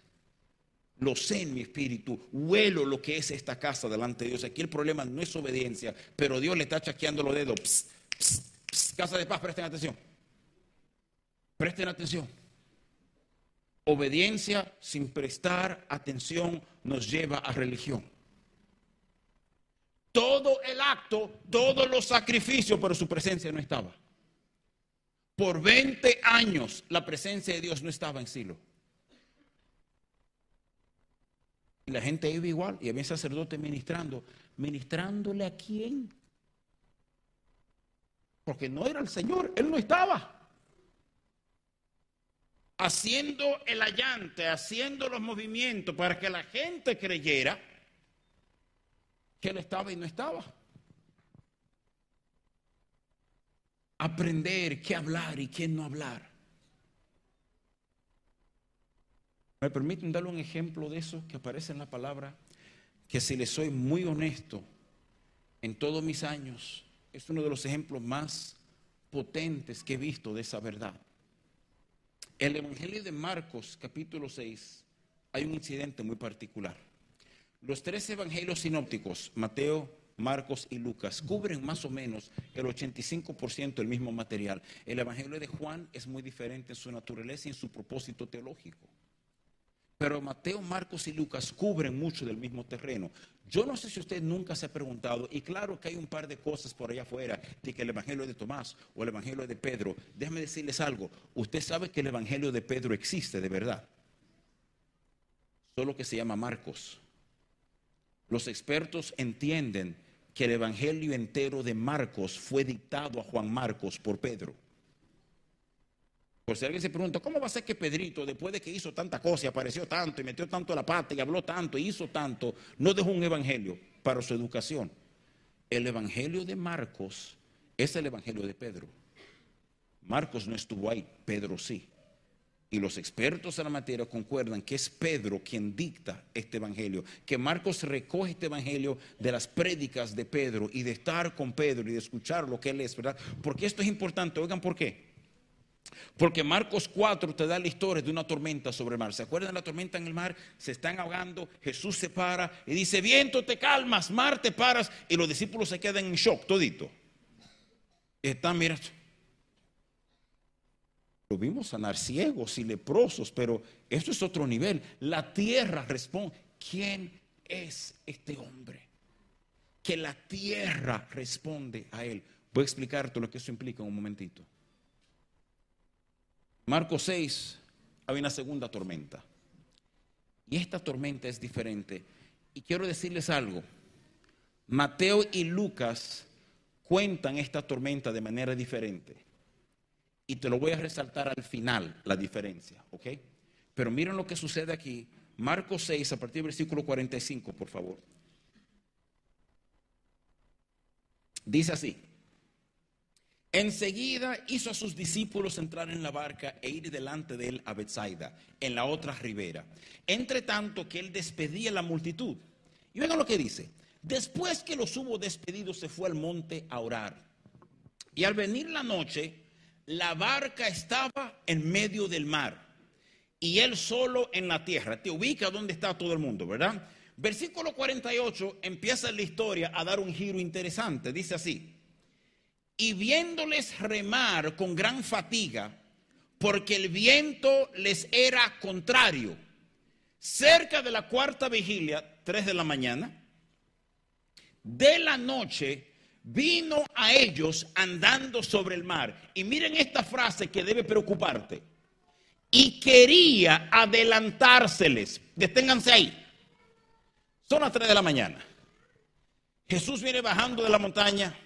[0.99, 4.43] Lo sé en mi espíritu, huelo lo que es esta casa delante de Dios.
[4.43, 7.87] Aquí el problema no es obediencia, pero Dios le está chaqueando los dedos.
[8.97, 9.97] casa de paz, presten atención.
[11.57, 12.40] Presten atención.
[13.91, 18.09] Obediencia sin prestar atención nos lleva a religión.
[20.13, 23.93] Todo el acto, todos los sacrificios, pero su presencia no estaba.
[25.35, 28.57] Por 20 años la presencia de Dios no estaba en Silo.
[31.85, 34.23] Y la gente iba igual, y había sacerdote ministrando.
[34.57, 36.15] ¿Ministrándole a quién?
[38.45, 40.40] Porque no era el Señor, Él no estaba.
[42.83, 47.61] Haciendo el allante, haciendo los movimientos para que la gente creyera
[49.39, 50.43] que Él estaba y no estaba.
[53.99, 56.31] Aprender qué hablar y qué no hablar.
[59.61, 62.35] ¿Me permiten darle un ejemplo de eso que aparece en la palabra?
[63.07, 64.65] Que si le soy muy honesto,
[65.61, 68.57] en todos mis años, es uno de los ejemplos más
[69.11, 70.95] potentes que he visto de esa verdad.
[72.41, 74.83] El Evangelio de Marcos, capítulo 6,
[75.33, 76.75] hay un incidente muy particular.
[77.61, 83.89] Los tres evangelios sinópticos, Mateo, Marcos y Lucas, cubren más o menos el 85% del
[83.89, 84.63] mismo material.
[84.87, 88.89] El Evangelio de Juan es muy diferente en su naturaleza y en su propósito teológico.
[90.01, 93.11] Pero Mateo, Marcos y Lucas cubren mucho del mismo terreno.
[93.51, 96.27] Yo no sé si usted nunca se ha preguntado, y claro que hay un par
[96.27, 99.57] de cosas por allá afuera, de que el Evangelio de Tomás o el Evangelio de
[99.57, 99.95] Pedro.
[100.17, 103.87] Déjeme decirles algo, usted sabe que el Evangelio de Pedro existe de verdad.
[105.77, 106.99] solo que se llama Marcos.
[108.31, 109.97] Los expertos entienden
[110.33, 114.55] que el Evangelio entero de Marcos fue dictado a Juan Marcos por Pedro.
[116.45, 118.93] Por si alguien se pregunta, ¿cómo va a ser que Pedrito, después de que hizo
[118.93, 122.09] tanta cosa y apareció tanto y metió tanto la pata y habló tanto y hizo
[122.09, 124.91] tanto, no dejó un evangelio para su educación?
[125.69, 127.37] El evangelio de Marcos
[127.77, 128.89] es el evangelio de Pedro.
[130.03, 131.87] Marcos no estuvo ahí, Pedro sí.
[132.73, 137.37] Y los expertos en la materia concuerdan que es Pedro quien dicta este evangelio, que
[137.37, 141.93] Marcos recoge este evangelio de las prédicas de Pedro y de estar con Pedro y
[141.93, 143.17] de escuchar lo que él es, ¿verdad?
[143.43, 145.10] Porque esto es importante, oigan por qué.
[146.17, 149.13] Porque Marcos 4 te da la historia de una tormenta sobre el mar.
[149.13, 150.37] ¿Se acuerdan de la tormenta en el mar?
[150.59, 155.17] Se están ahogando, Jesús se para y dice, viento te calmas, mar te paras, y
[155.17, 156.91] los discípulos se quedan en shock todito.
[158.23, 159.01] Están mirando
[161.31, 164.83] lo vimos sanar ciegos y leprosos, pero esto es otro nivel.
[164.99, 168.89] La tierra responde, ¿quién es este hombre?
[169.81, 172.21] Que la tierra responde a él.
[172.53, 174.45] Voy a explicarte lo que eso implica en un momentito.
[176.71, 177.59] Marcos 6,
[178.07, 179.21] hay una segunda tormenta.
[180.49, 182.05] Y esta tormenta es diferente.
[182.55, 183.65] Y quiero decirles algo.
[184.69, 186.25] Mateo y Lucas
[186.85, 189.17] cuentan esta tormenta de manera diferente.
[190.29, 193.07] Y te lo voy a resaltar al final, la diferencia, ¿ok?
[193.75, 195.09] Pero miren lo que sucede aquí.
[195.39, 197.99] Marcos 6, a partir del versículo 45, por favor.
[201.45, 202.10] Dice así.
[203.53, 207.75] Enseguida hizo a sus discípulos entrar en la barca e ir delante de él a
[207.75, 209.65] Bethsaida, en la otra ribera.
[210.07, 212.37] Entre tanto que él despedía a la multitud.
[212.95, 213.71] Y vean lo que dice.
[214.03, 217.17] Después que los hubo despedido, se fue al monte a orar.
[218.15, 219.35] Y al venir la noche,
[219.87, 222.71] la barca estaba en medio del mar
[223.41, 225.03] y él solo en la tierra.
[225.03, 226.89] Te ubica donde está todo el mundo, ¿verdad?
[227.17, 231.13] Versículo 48 empieza la historia a dar un giro interesante.
[231.13, 231.80] Dice así,
[232.81, 235.71] y viéndoles remar con gran fatiga,
[236.39, 239.37] porque el viento les era contrario,
[240.19, 243.23] cerca de la cuarta vigilia, tres de la mañana,
[244.63, 249.31] de la noche, vino a ellos andando sobre el mar.
[249.35, 251.63] Y miren esta frase que debe preocuparte.
[252.51, 255.21] Y quería adelantárseles.
[255.37, 256.27] Deténganse ahí.
[257.47, 258.45] Son las 3 de la mañana.
[259.69, 261.37] Jesús viene bajando de la montaña.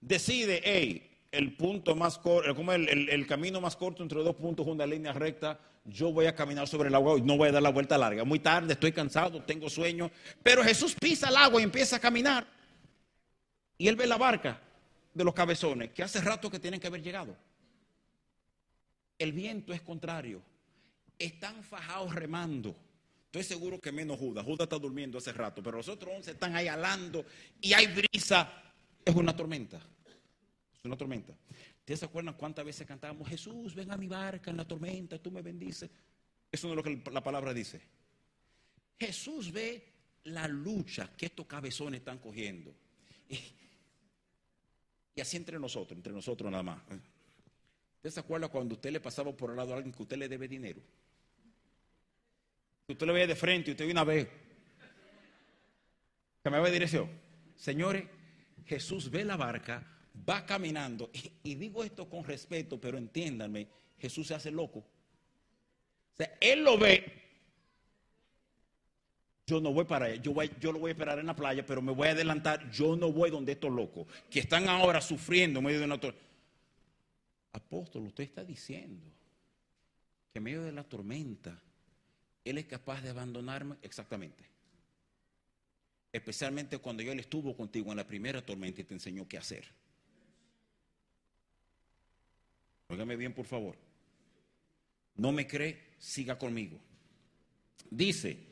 [0.00, 4.86] Decide, hey, el punto más corto, como el, camino más corto entre dos puntos, una
[4.86, 5.58] línea recta.
[5.84, 8.24] Yo voy a caminar sobre el agua y no voy a dar la vuelta larga.
[8.24, 10.10] Muy tarde, estoy cansado, tengo sueño.
[10.42, 12.46] Pero Jesús pisa el agua y empieza a caminar.
[13.78, 14.60] Y él ve la barca
[15.14, 17.36] de los cabezones, que hace rato que tienen que haber llegado.
[19.18, 20.42] El viento es contrario.
[21.18, 22.74] Están fajados remando.
[23.26, 24.44] Estoy seguro que menos Judas.
[24.44, 27.24] Judas está durmiendo hace rato, pero los otros once están ahí alando
[27.60, 28.50] y hay brisa.
[29.04, 29.80] Es una tormenta.
[30.74, 31.34] Es una tormenta.
[31.78, 35.30] ¿Ustedes se acuerdan cuántas veces cantábamos, Jesús, ven a mi barca en la tormenta, tú
[35.30, 35.90] me bendices?
[36.50, 37.80] Eso no es lo que la palabra dice.
[38.98, 39.90] Jesús ve
[40.24, 42.74] la lucha que estos cabezones están cogiendo.
[45.14, 46.80] Y así entre nosotros, entre nosotros nada más.
[47.96, 50.28] ¿Usted se acuerda cuando usted le pasaba por el lado a alguien que usted le
[50.28, 50.80] debe dinero?
[52.88, 54.28] Usted lo veía de frente y usted una vez.
[56.42, 57.10] Que me dirección.
[57.56, 58.04] Señores,
[58.66, 59.86] Jesús ve la barca,
[60.28, 61.10] va caminando.
[61.42, 64.84] Y, digo esto con respeto, pero entiéndanme, Jesús se hace loco.
[66.40, 67.20] Él lo ve
[69.50, 71.66] yo no voy para allá, yo, voy, yo lo voy a esperar en la playa,
[71.66, 75.58] pero me voy a adelantar, yo no voy donde estos locos, que están ahora sufriendo
[75.58, 76.28] en medio de una tormenta.
[77.52, 79.04] Apóstol, usted está diciendo
[80.32, 81.60] que en medio de la tormenta,
[82.44, 84.44] Él es capaz de abandonarme exactamente.
[86.12, 89.64] Especialmente cuando yo Él estuvo contigo en la primera tormenta y te enseñó qué hacer.
[92.88, 93.76] Óigame bien, por favor.
[95.16, 96.80] No me cree, siga conmigo.
[97.90, 98.50] Dice,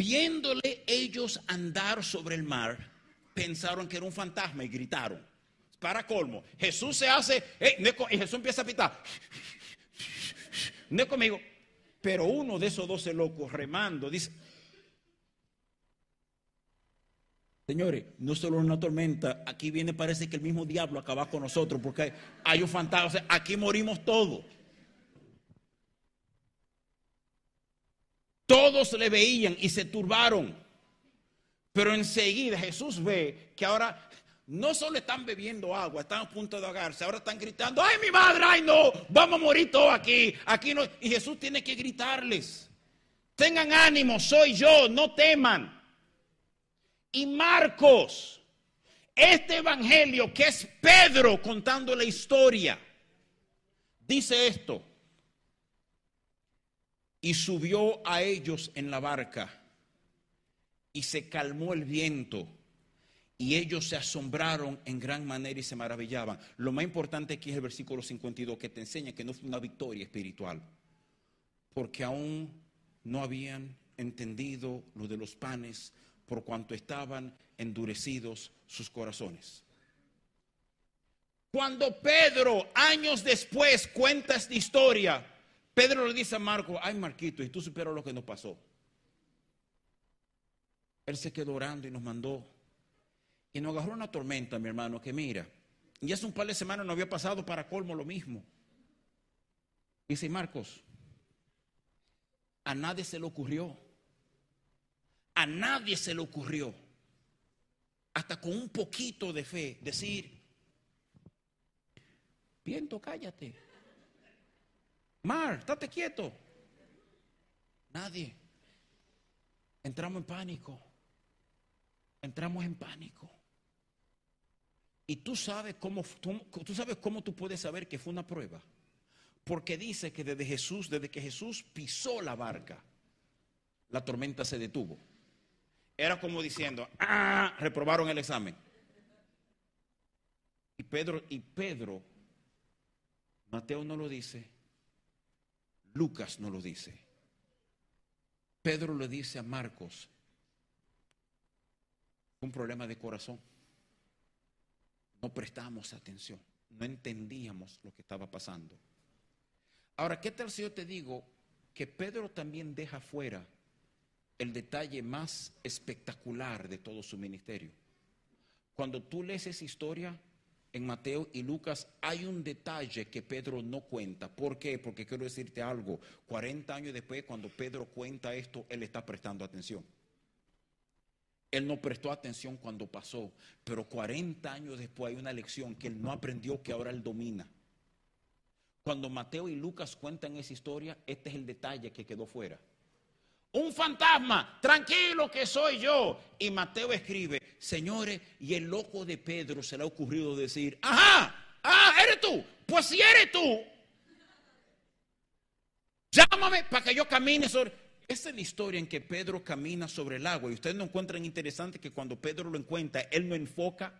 [0.00, 2.90] Viéndole ellos andar sobre el mar,
[3.34, 5.20] pensaron que era un fantasma y gritaron.
[5.78, 7.44] Para colmo, Jesús se hace,
[8.10, 9.02] y Jesús empieza a pitar.
[10.88, 11.38] No es conmigo.
[12.00, 14.30] Pero uno de esos doce locos remando dice,
[17.70, 21.80] Señores, no solo una tormenta, aquí viene parece que el mismo diablo acaba con nosotros
[21.80, 22.12] porque
[22.42, 24.44] hay un fantasma, aquí morimos todos.
[28.44, 30.52] Todos le veían y se turbaron.
[31.72, 34.10] Pero enseguida Jesús ve que ahora
[34.48, 38.10] no solo están bebiendo agua, están a punto de ahogarse, ahora están gritando, ay mi
[38.10, 40.82] madre, ay no, vamos a morir todos aquí, aquí no.
[41.00, 42.68] Y Jesús tiene que gritarles,
[43.36, 45.79] Tengan ánimo, soy yo, no teman.
[47.12, 48.40] Y Marcos,
[49.14, 52.78] este evangelio que es Pedro contando la historia,
[54.06, 54.82] dice esto.
[57.20, 59.60] Y subió a ellos en la barca
[60.92, 62.48] y se calmó el viento
[63.40, 66.38] y ellos se asombraron en gran manera y se maravillaban.
[66.58, 69.58] Lo más importante aquí es el versículo 52 que te enseña que no fue una
[69.58, 70.62] victoria espiritual,
[71.72, 72.52] porque aún
[73.02, 75.94] no habían entendido lo de los panes
[76.30, 79.64] por cuanto estaban endurecidos sus corazones.
[81.50, 85.26] Cuando Pedro, años después, cuenta esta historia,
[85.74, 88.56] Pedro le dice a Marco, ay Marquito, y tú superas lo que nos pasó.
[91.04, 92.46] Él se quedó orando y nos mandó
[93.52, 95.48] y nos agarró una tormenta, mi hermano, que mira,
[96.00, 98.44] y hace un par de semanas no había pasado para colmo lo mismo.
[100.06, 100.80] Dice Marcos,
[102.62, 103.76] a nadie se le ocurrió,
[105.40, 106.74] a nadie se le ocurrió,
[108.12, 110.38] hasta con un poquito de fe, decir,
[112.62, 113.54] viento, cállate.
[115.22, 116.30] Mar, estate quieto.
[117.94, 118.36] Nadie.
[119.82, 120.78] Entramos en pánico.
[122.20, 123.30] Entramos en pánico.
[125.06, 128.62] Y tú sabes cómo tú, sabes cómo tú puedes saber que fue una prueba.
[129.44, 132.84] Porque dice que desde Jesús, desde que Jesús pisó la barca,
[133.88, 135.09] la tormenta se detuvo.
[136.00, 138.56] Era como diciendo, ah, reprobaron el examen.
[140.78, 142.02] Y Pedro, y Pedro,
[143.50, 144.48] Mateo no lo dice,
[145.92, 146.98] Lucas no lo dice.
[148.62, 150.08] Pedro le dice a Marcos,
[152.40, 153.38] un problema de corazón
[155.20, 156.40] no prestamos atención,
[156.70, 158.74] no entendíamos lo que estaba pasando.
[159.96, 161.26] Ahora, ¿qué tal si yo te digo
[161.74, 163.46] que Pedro también deja fuera
[164.40, 167.70] el detalle más espectacular de todo su ministerio?
[168.74, 170.18] Cuando tú lees esa historia
[170.72, 174.34] en Mateo y Lucas, hay un detalle que Pedro no cuenta.
[174.34, 174.78] ¿Por qué?
[174.78, 176.00] Porque quiero decirte algo.
[176.26, 179.84] 40 años después, cuando Pedro cuenta esto, él está prestando atención.
[181.50, 183.30] Él no prestó atención cuando pasó,
[183.62, 187.46] pero 40 años después hay una lección que él no aprendió que ahora él domina.
[188.82, 192.58] Cuando Mateo y Lucas cuentan esa historia, este es el detalle que quedó fuera.
[193.52, 196.20] Un fantasma, tranquilo que soy yo.
[196.38, 201.34] Y Mateo escribe, señores, y el loco de Pedro se le ha ocurrido decir, ajá,
[201.62, 202.44] ah, eres tú.
[202.66, 203.60] Pues si eres tú,
[206.12, 207.72] llámame para que yo camine sobre...
[208.06, 211.24] Esta es la historia en que Pedro camina sobre el agua y ustedes no encuentran
[211.24, 213.94] interesante que cuando Pedro lo encuentra, él no enfoca.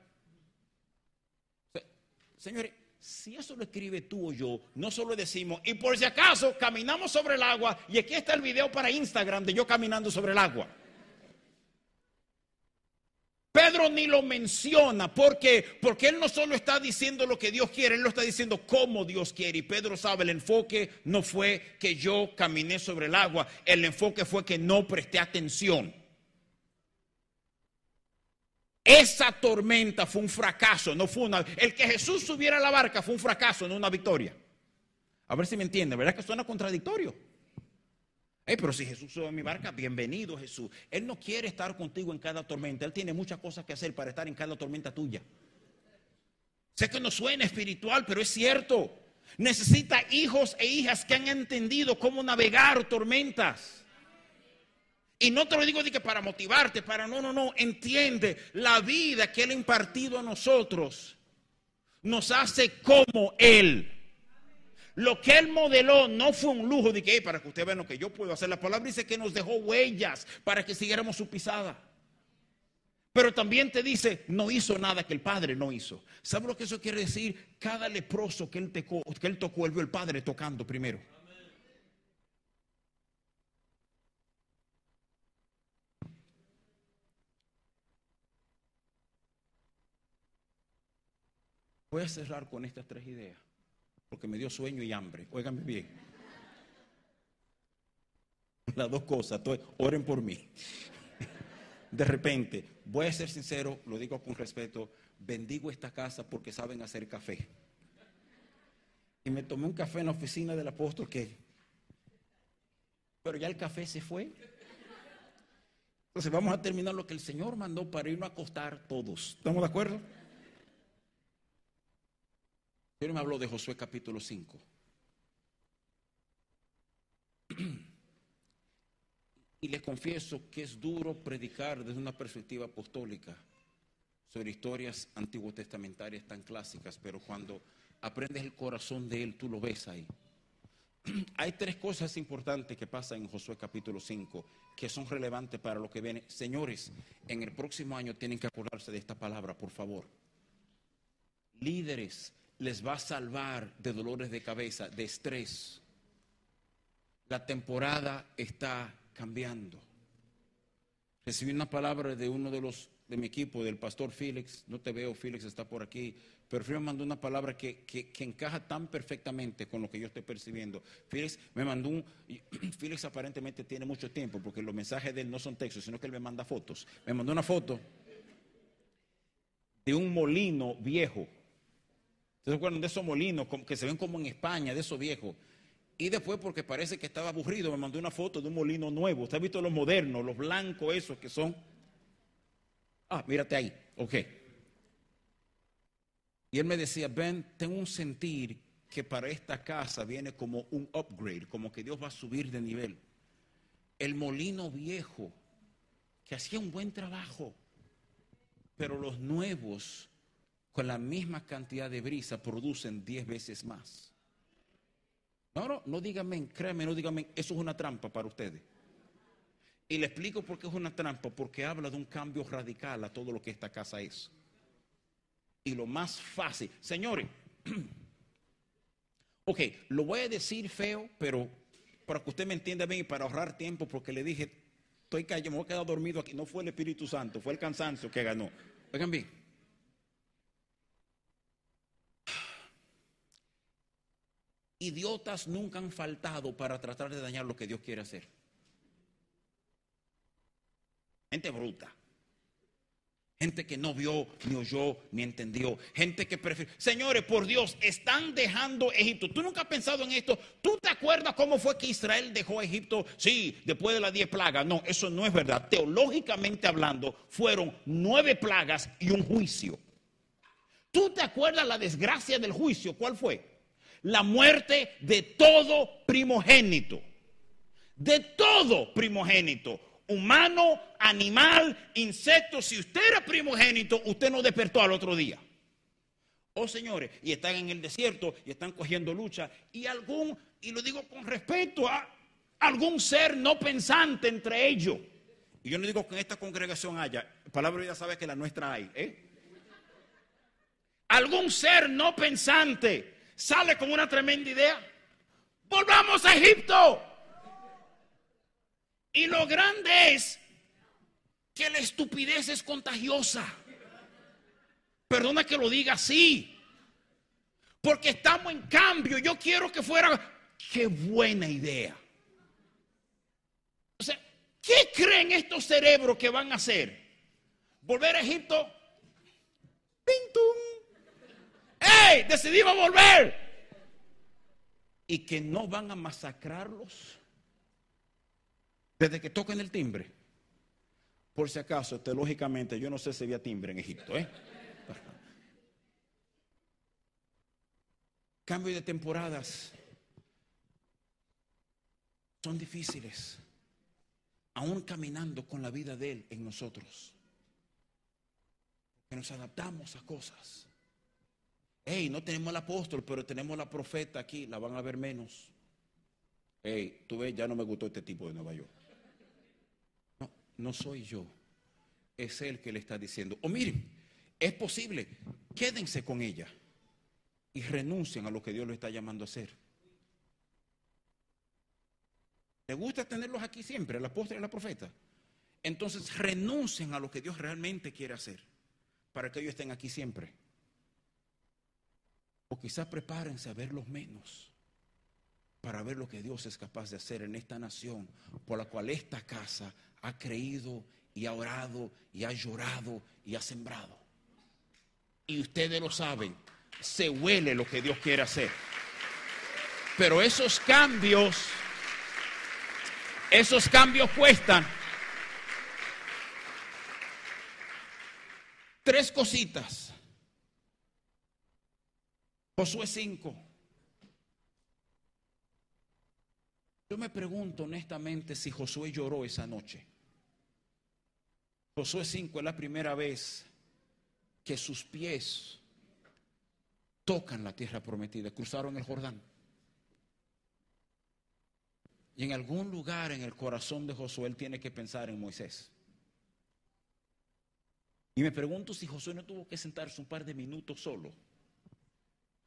[2.37, 6.57] Señores, si eso lo escribe tú o yo, no solo decimos, y por si acaso
[6.59, 10.33] caminamos sobre el agua, y aquí está el video para Instagram de yo caminando sobre
[10.33, 10.69] el agua.
[13.53, 17.97] Pedro ni lo menciona porque porque él no solo está diciendo lo que Dios quiere,
[17.97, 21.97] él lo está diciendo cómo Dios quiere y Pedro sabe el enfoque no fue que
[21.97, 25.93] yo caminé sobre el agua, el enfoque fue que no presté atención.
[28.99, 33.03] Esa tormenta fue un fracaso, no fue una el que Jesús subiera a la barca
[33.03, 34.35] fue un fracaso, no una victoria.
[35.29, 37.15] A ver si me entiende, ¿verdad que suena contradictorio?
[38.57, 40.71] pero si Jesús sube a mi barca, bienvenido Jesús.
[40.91, 42.85] Él no quiere estar contigo en cada tormenta.
[42.85, 45.23] Él tiene muchas cosas que hacer para estar en cada tormenta tuya.
[46.75, 48.99] Sé que no suena espiritual, pero es cierto.
[49.37, 53.80] Necesita hijos e hijas que han entendido cómo navegar tormentas.
[55.23, 57.53] Y no te lo digo de que para motivarte, para no, no, no.
[57.57, 61.17] Entiende la vida que Él ha impartido a nosotros.
[62.03, 63.99] Nos hace como Él.
[64.95, 67.87] Lo que él modeló no fue un lujo de que, para que usted vea lo
[67.87, 68.49] que yo puedo hacer.
[68.49, 71.79] La palabra dice que nos dejó huellas para que siguiéramos su pisada.
[73.13, 76.03] Pero también te dice, no hizo nada que el Padre no hizo.
[76.23, 77.57] ¿Sabe lo que eso quiere decir?
[77.59, 81.01] Cada leproso que él, tocó, que él tocó, él vio el Padre tocando primero.
[91.91, 93.37] Voy a cerrar con estas tres ideas
[94.09, 95.27] porque me dio sueño y hambre.
[95.31, 95.89] Óigame bien.
[98.77, 99.41] Las dos cosas,
[99.79, 100.49] oren por mí.
[101.91, 106.81] De repente, voy a ser sincero, lo digo con respeto, bendigo esta casa porque saben
[106.83, 107.49] hacer café.
[109.25, 111.37] Y me tomé un café en la oficina del apóstol que...
[113.23, 114.33] Pero ya el café se fue.
[116.09, 119.37] Entonces vamos a terminar lo que el Señor mandó para irnos a acostar todos.
[119.39, 120.01] ¿Estamos de acuerdo?
[123.01, 124.61] Pero me habló de Josué capítulo 5.
[129.63, 133.35] Y les confieso que es duro predicar desde una perspectiva apostólica
[134.29, 137.63] sobre historias antiguo testamentarias tan clásicas, pero cuando
[138.03, 140.07] aprendes el corazón de él, tú lo ves ahí.
[141.39, 144.45] Hay tres cosas importantes que pasan en Josué capítulo 5
[144.77, 146.25] que son relevantes para lo que viene.
[146.29, 146.93] Señores,
[147.27, 150.05] en el próximo año tienen que acordarse de esta palabra, por favor.
[151.61, 155.81] Líderes les va a salvar de dolores de cabeza, de estrés.
[157.29, 159.79] La temporada está cambiando.
[161.25, 164.65] Recibí una palabra de uno de los de mi equipo, del pastor Félix.
[164.69, 166.15] No te veo, Félix está por aquí.
[166.49, 167.85] Pero Félix me mandó una palabra que,
[168.19, 170.83] encaja tan perfectamente con lo que yo estoy percibiendo.
[171.09, 172.05] Félix me mandó un.
[172.79, 176.07] Félix aparentemente tiene mucho tiempo porque los mensajes de él no son textos, sino que
[176.07, 176.87] él me manda fotos.
[177.07, 177.81] Me mandó una foto
[179.85, 181.27] de un molino viejo.
[182.45, 185.37] ¿Se acuerdan de esos molinos que se ven como en España, de esos viejos?
[185.99, 189.25] Y después, porque parece que estaba aburrido, me mandó una foto de un molino nuevo.
[189.25, 191.55] ¿Usted ha visto los modernos, los blancos esos que son?
[193.11, 194.15] Ah, mírate ahí, ok.
[196.53, 200.89] Y él me decía, Ben, tengo un sentir que para esta casa viene como un
[200.93, 202.99] upgrade, como que Dios va a subir de nivel.
[203.99, 205.33] El molino viejo,
[206.25, 207.55] que hacía un buen trabajo,
[208.77, 210.09] pero los nuevos,
[210.73, 214.13] con la misma cantidad de brisa, producen diez veces más.
[215.55, 218.63] No, no, no díganme, créanme, no díganme, eso es una trampa para ustedes.
[219.89, 223.13] Y le explico por qué es una trampa, porque habla de un cambio radical a
[223.13, 224.31] todo lo que esta casa es.
[225.65, 227.27] Y lo más fácil, señores,
[229.45, 231.51] ok, lo voy a decir feo, pero
[232.07, 234.51] para que usted me entienda bien y para ahorrar tiempo, porque le dije,
[235.03, 236.35] estoy callado, me voy a quedar dormido aquí.
[236.35, 238.49] No fue el Espíritu Santo, fue el cansancio que ganó.
[238.93, 239.40] Oigan bien.
[244.81, 248.27] Idiotas nunca han faltado para tratar de dañar lo que Dios quiere hacer.
[251.31, 251.95] Gente bruta.
[253.39, 255.79] Gente que no vio, ni oyó, ni entendió.
[255.95, 256.73] Gente que prefiere.
[256.79, 259.31] Señores, por Dios, están dejando Egipto.
[259.31, 260.39] ¿Tú nunca has pensado en esto?
[260.63, 263.05] ¿Tú te acuerdas cómo fue que Israel dejó Egipto?
[263.19, 264.65] Sí, después de las diez plagas.
[264.65, 265.69] No, eso no es verdad.
[265.69, 269.79] Teológicamente hablando, fueron nueve plagas y un juicio.
[270.91, 272.95] ¿Tú te acuerdas la desgracia del juicio?
[272.95, 273.50] ¿Cuál fue?
[274.03, 277.03] La muerte de todo primogénito.
[277.97, 279.81] De todo primogénito
[280.11, 285.39] humano, animal, insecto, si usted era primogénito, usted no despertó al otro día.
[286.55, 290.83] Oh señores, y están en el desierto y están cogiendo lucha y algún, y lo
[290.83, 292.09] digo con respeto a
[292.59, 294.99] algún ser no pensante entre ellos.
[295.63, 298.73] Y yo no digo que en esta congregación haya, palabra ya sabe que la nuestra
[298.73, 299.27] hay, ¿eh?
[301.09, 304.79] Algún ser no pensante sale con una tremenda idea.
[305.65, 307.03] Volvamos a Egipto.
[309.13, 310.39] Y lo grande es
[311.55, 313.45] que la estupidez es contagiosa.
[315.09, 316.57] Perdona que lo diga así.
[317.81, 319.19] Porque estamos en cambio.
[319.19, 320.37] Yo quiero que fuera...
[320.71, 321.97] Qué buena idea.
[324.61, 327.01] ¿qué creen estos cerebros que van a hacer?
[327.81, 328.71] ¿Volver a Egipto?
[330.05, 330.70] ¡Pintum!
[332.11, 332.25] ¡Ey!
[332.25, 333.35] Decidimos volver.
[335.07, 337.19] Y que no van a masacrarlos
[338.99, 340.11] desde que toquen el timbre.
[341.33, 344.17] Por si acaso, teológicamente, yo no sé si había timbre en Egipto.
[344.17, 344.29] ¿eh?
[348.45, 349.73] Cambio de temporadas
[352.43, 353.39] son difíciles,
[354.55, 357.15] aún caminando con la vida de Él en nosotros.
[359.09, 360.70] Que nos adaptamos a cosas.
[361.85, 365.51] Hey, no tenemos el apóstol, pero tenemos la profeta aquí, la van a ver menos.
[366.63, 368.81] Hey, tú ves, ya no me gustó este tipo de Nueva York
[370.61, 371.27] no soy yo,
[372.17, 373.83] es Él que le está diciendo, o miren,
[374.39, 375.09] es posible,
[375.55, 376.47] quédense con ella
[377.53, 379.51] y renuncien a lo que Dios lo está llamando a hacer.
[382.69, 384.91] ¿Le gusta tenerlos aquí siempre, el apóstol y la profeta?
[385.63, 388.41] Entonces renuncien a lo que Dios realmente quiere hacer
[389.13, 390.33] para que ellos estén aquí siempre.
[392.51, 394.51] O quizás prepárense a verlos menos
[395.61, 398.09] para ver lo que Dios es capaz de hacer en esta nación
[398.45, 399.73] por la cual esta casa
[400.03, 400.85] ha creído
[401.15, 403.97] y ha orado y ha llorado y ha sembrado.
[405.29, 406.35] Y ustedes lo saben,
[406.81, 408.51] se huele lo que Dios quiere hacer.
[409.97, 411.47] Pero esos cambios,
[413.31, 414.67] esos cambios cuestan.
[418.83, 419.93] Tres cositas.
[422.57, 423.35] Josué 5.
[426.91, 429.87] Yo me pregunto honestamente si Josué lloró esa noche.
[431.75, 433.47] Josué 5 es la primera vez
[434.45, 435.59] que sus pies
[437.05, 439.21] tocan la tierra prometida, cruzaron el Jordán.
[442.17, 445.71] Y en algún lugar en el corazón de Josué él tiene que pensar en Moisés.
[448.15, 451.13] Y me pregunto si Josué no tuvo que sentarse un par de minutos solo,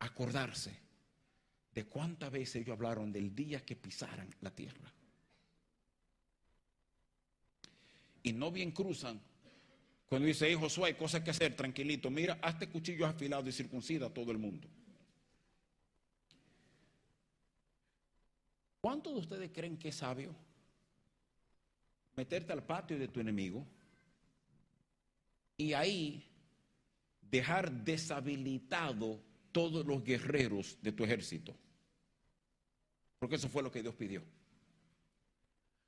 [0.05, 0.71] acordarse
[1.73, 4.91] de cuántas veces ellos hablaron del día que pisaran la tierra.
[8.21, 9.19] Y no bien cruzan,
[10.07, 14.07] cuando dice, hey Josué, hay cosas que hacer, tranquilito, mira, hazte cuchillos afilados y circuncida
[14.07, 14.67] a todo el mundo.
[18.79, 20.35] ¿Cuántos de ustedes creen que es sabio
[22.15, 23.65] meterte al patio de tu enemigo
[25.57, 26.29] y ahí
[27.21, 29.19] dejar deshabilitado
[29.53, 31.55] todos los guerreros de tu ejército?
[33.19, 34.21] Porque eso fue lo que Dios pidió.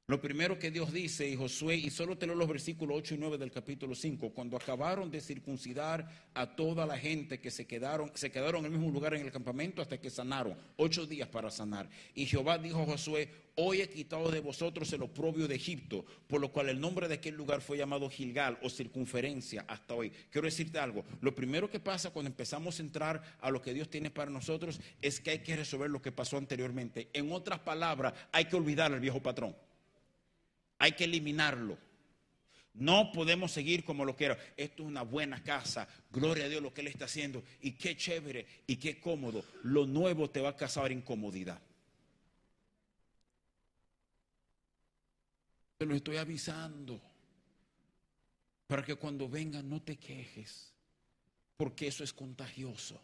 [0.07, 3.17] Lo primero que Dios dice, y Josué, y solo te leo los versículos 8 y
[3.17, 8.11] 9 del capítulo 5, cuando acabaron de circuncidar a toda la gente que se quedaron,
[8.13, 11.49] se quedaron en el mismo lugar en el campamento hasta que sanaron, ocho días para
[11.49, 11.89] sanar.
[12.13, 16.39] Y Jehová dijo a Josué, hoy he quitado de vosotros el oprobio de Egipto, por
[16.39, 20.11] lo cual el nombre de aquel lugar fue llamado Gilgal o circunferencia hasta hoy.
[20.29, 23.89] Quiero decirte algo, lo primero que pasa cuando empezamos a entrar a lo que Dios
[23.89, 27.09] tiene para nosotros es que hay que resolver lo que pasó anteriormente.
[27.11, 29.55] En otras palabras, hay que olvidar al viejo patrón.
[30.78, 31.78] Hay que eliminarlo.
[32.73, 34.38] No podemos seguir como lo quiero.
[34.57, 35.88] Esto es una buena casa.
[36.11, 37.43] Gloria a Dios lo que Él está haciendo.
[37.61, 39.45] Y qué chévere y qué cómodo.
[39.63, 41.61] Lo nuevo te va a causar incomodidad.
[45.78, 46.99] Te lo estoy avisando.
[48.67, 50.73] Para que cuando venga no te quejes.
[51.55, 52.99] Porque eso es contagioso.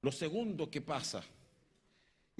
[0.00, 1.22] Lo segundo que pasa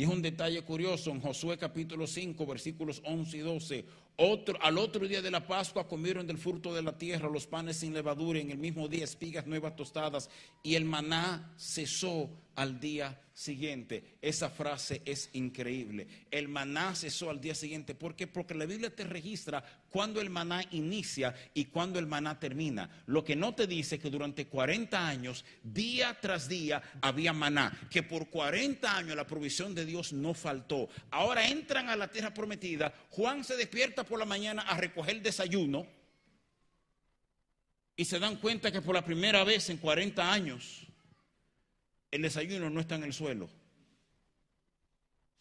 [0.01, 3.85] y es un detalle curioso en Josué capítulo 5, versículos 11 y 12.
[4.17, 7.77] Otro, al otro día de la Pascua comieron del fruto de la tierra los panes
[7.77, 10.31] sin levadura, en el mismo día espigas nuevas tostadas,
[10.63, 14.19] y el maná cesó al día siguiente.
[14.21, 16.07] Esa frase es increíble.
[16.31, 17.95] El maná cesó al día siguiente.
[17.95, 18.27] ¿Por qué?
[18.27, 23.03] Porque la Biblia te registra cuando el maná inicia y cuando el maná termina.
[23.07, 27.89] Lo que no te dice que durante 40 años, día tras día, había maná.
[27.91, 30.89] Que por 40 años la provisión de Dios no faltó.
[31.11, 32.93] Ahora entran a la tierra prometida.
[33.11, 35.87] Juan se despierta por la mañana a recoger el desayuno.
[37.97, 40.90] Y se dan cuenta que por la primera vez en 40 años
[42.11, 43.49] el desayuno no está en el suelo.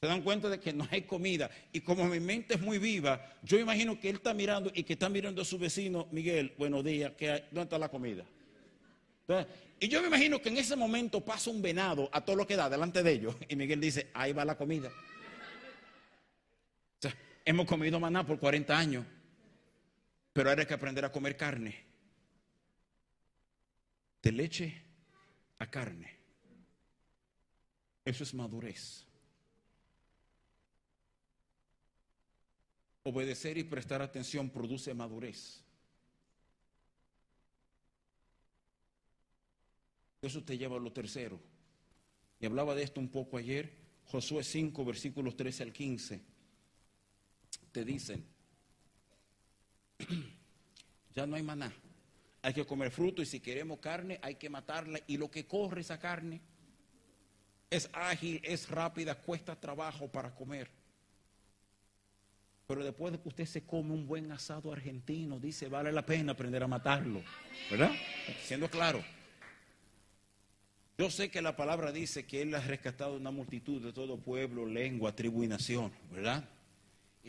[0.02, 1.50] Se dan cuenta de que no hay comida.
[1.74, 4.94] Y como mi mente es muy viva, yo imagino que él está mirando y que
[4.94, 7.12] está mirando a su vecino, Miguel, buenos días,
[7.52, 8.26] ¿dónde está la comida?
[9.80, 12.56] y yo me imagino que en ese momento pasa un venado a todo lo que
[12.56, 13.36] da delante de ellos.
[13.48, 14.90] Y Miguel dice, ahí va la comida.
[16.98, 17.14] O sea,
[17.46, 19.06] hemos comido maná por 40 años,
[20.34, 21.76] pero ahora hay que aprender a comer carne.
[24.24, 24.82] De leche
[25.60, 26.19] a carne.
[28.10, 29.06] Eso es madurez.
[33.04, 35.62] Obedecer y prestar atención produce madurez.
[40.24, 41.40] Eso te lleva a lo tercero.
[42.40, 43.78] Y hablaba de esto un poco ayer.
[44.06, 46.22] Josué 5, versículos 13 al 15.
[47.72, 48.26] Te dicen,
[51.14, 51.72] ya no hay maná.
[52.42, 55.00] Hay que comer fruto y si queremos carne hay que matarla.
[55.06, 56.42] Y lo que corre esa carne
[57.70, 60.70] es ágil, es rápida, cuesta trabajo para comer.
[62.68, 66.34] Pero después de que usted se come un buen asado argentino, dice, vale la pena
[66.34, 67.22] aprender a matarlo.
[67.72, 67.92] ¿Verdad?
[68.44, 69.04] Siendo claro.
[70.98, 74.66] Yo sé que la palabra dice que Él ha rescatado una multitud de todo pueblo,
[74.66, 76.44] lengua, tribu y nación, ¿verdad?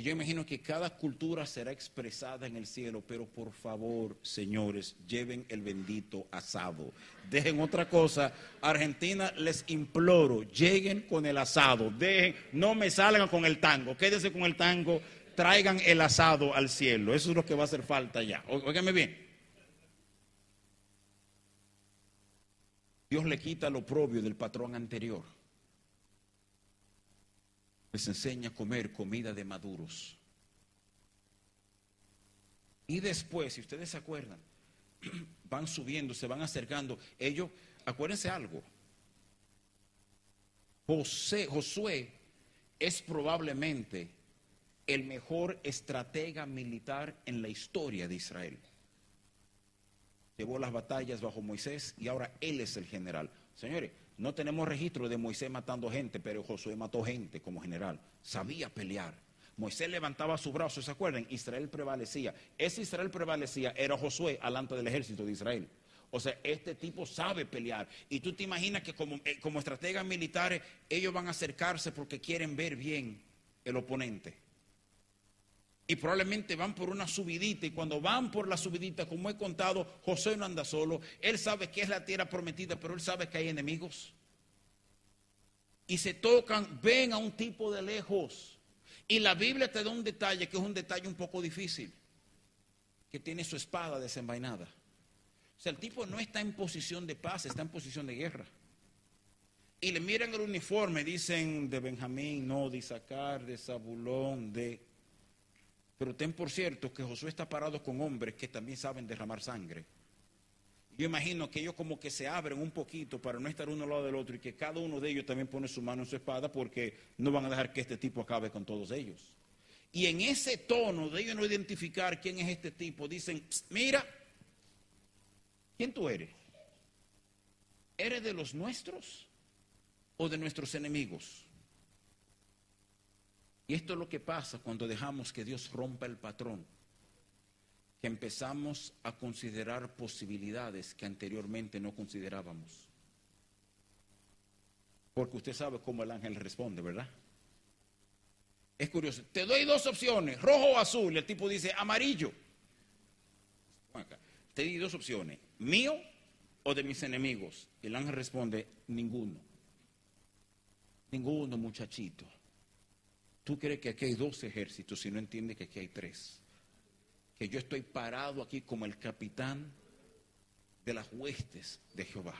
[0.00, 4.96] Y yo imagino que cada cultura será expresada en el cielo, pero por favor, señores,
[5.06, 6.90] lleven el bendito asado.
[7.28, 8.32] Dejen otra cosa.
[8.62, 11.90] Argentina, les imploro, lleguen con el asado.
[11.90, 13.94] Dejen, no me salgan con el tango.
[13.94, 15.02] Quédense con el tango.
[15.34, 17.12] Traigan el asado al cielo.
[17.12, 18.42] Eso es lo que va a hacer falta ya.
[18.48, 19.14] Óigame bien.
[23.10, 25.39] Dios le quita lo propio del patrón anterior
[27.92, 30.16] les enseña a comer comida de maduros.
[32.86, 34.38] Y después, si ustedes se acuerdan,
[35.50, 36.98] van subiendo, se van acercando.
[37.18, 37.50] Ellos,
[37.84, 38.62] acuérdense algo.
[40.86, 42.10] José, Josué
[42.78, 44.10] es probablemente
[44.86, 48.58] el mejor estratega militar en la historia de Israel.
[50.36, 53.30] Llevó las batallas bajo Moisés y ahora él es el general.
[53.54, 57.98] Señores, no tenemos registro de Moisés matando gente, pero Josué mató gente como general.
[58.20, 59.14] Sabía pelear.
[59.56, 61.26] Moisés levantaba su brazo, ¿se acuerdan?
[61.30, 62.34] Israel prevalecía.
[62.58, 65.68] Ese Israel prevalecía era Josué alante del ejército de Israel.
[66.10, 67.88] O sea, este tipo sabe pelear.
[68.10, 70.60] Y tú te imaginas que como, eh, como estrategas militares,
[70.90, 73.22] ellos van a acercarse porque quieren ver bien
[73.64, 74.34] el oponente.
[75.90, 77.66] Y probablemente van por una subidita.
[77.66, 81.00] Y cuando van por la subidita, como he contado, José no anda solo.
[81.20, 84.12] Él sabe que es la tierra prometida, pero él sabe que hay enemigos.
[85.88, 88.56] Y se tocan, ven a un tipo de lejos.
[89.08, 91.92] Y la Biblia te da un detalle que es un detalle un poco difícil.
[93.10, 94.68] Que tiene su espada desenvainada.
[95.58, 98.46] O sea, el tipo no está en posición de paz, está en posición de guerra.
[99.80, 104.88] Y le miran el uniforme, dicen de Benjamín, no, de Isaacar, de Zabulón, de...
[106.00, 109.84] Pero ten por cierto que Josué está parado con hombres que también saben derramar sangre.
[110.96, 113.90] Yo imagino que ellos como que se abren un poquito para no estar uno al
[113.90, 116.16] lado del otro y que cada uno de ellos también pone su mano en su
[116.16, 119.20] espada porque no van a dejar que este tipo acabe con todos ellos.
[119.92, 124.04] Y en ese tono de ellos no identificar quién es este tipo, dicen, mira,
[125.80, 126.28] ¿Quién tú eres?
[127.96, 129.26] ¿Eres de los nuestros
[130.18, 131.46] o de nuestros enemigos?
[133.70, 136.66] Y esto es lo que pasa cuando dejamos que Dios rompa el patrón,
[138.00, 142.88] que empezamos a considerar posibilidades que anteriormente no considerábamos.
[145.14, 147.08] Porque usted sabe cómo el ángel responde, ¿verdad?
[148.76, 149.22] Es curioso.
[149.30, 151.16] Te doy dos opciones, rojo o azul.
[151.16, 152.32] El tipo dice amarillo.
[154.52, 155.94] Te di dos opciones mío
[156.64, 157.68] o de mis enemigos?
[157.84, 159.38] El ángel responde, ninguno.
[161.12, 162.39] Ninguno, muchachito.
[163.44, 166.40] Tú crees que aquí hay dos ejércitos y no entiendes que aquí hay tres.
[167.38, 169.72] Que yo estoy parado aquí como el capitán
[170.84, 172.34] de las huestes de Jehová.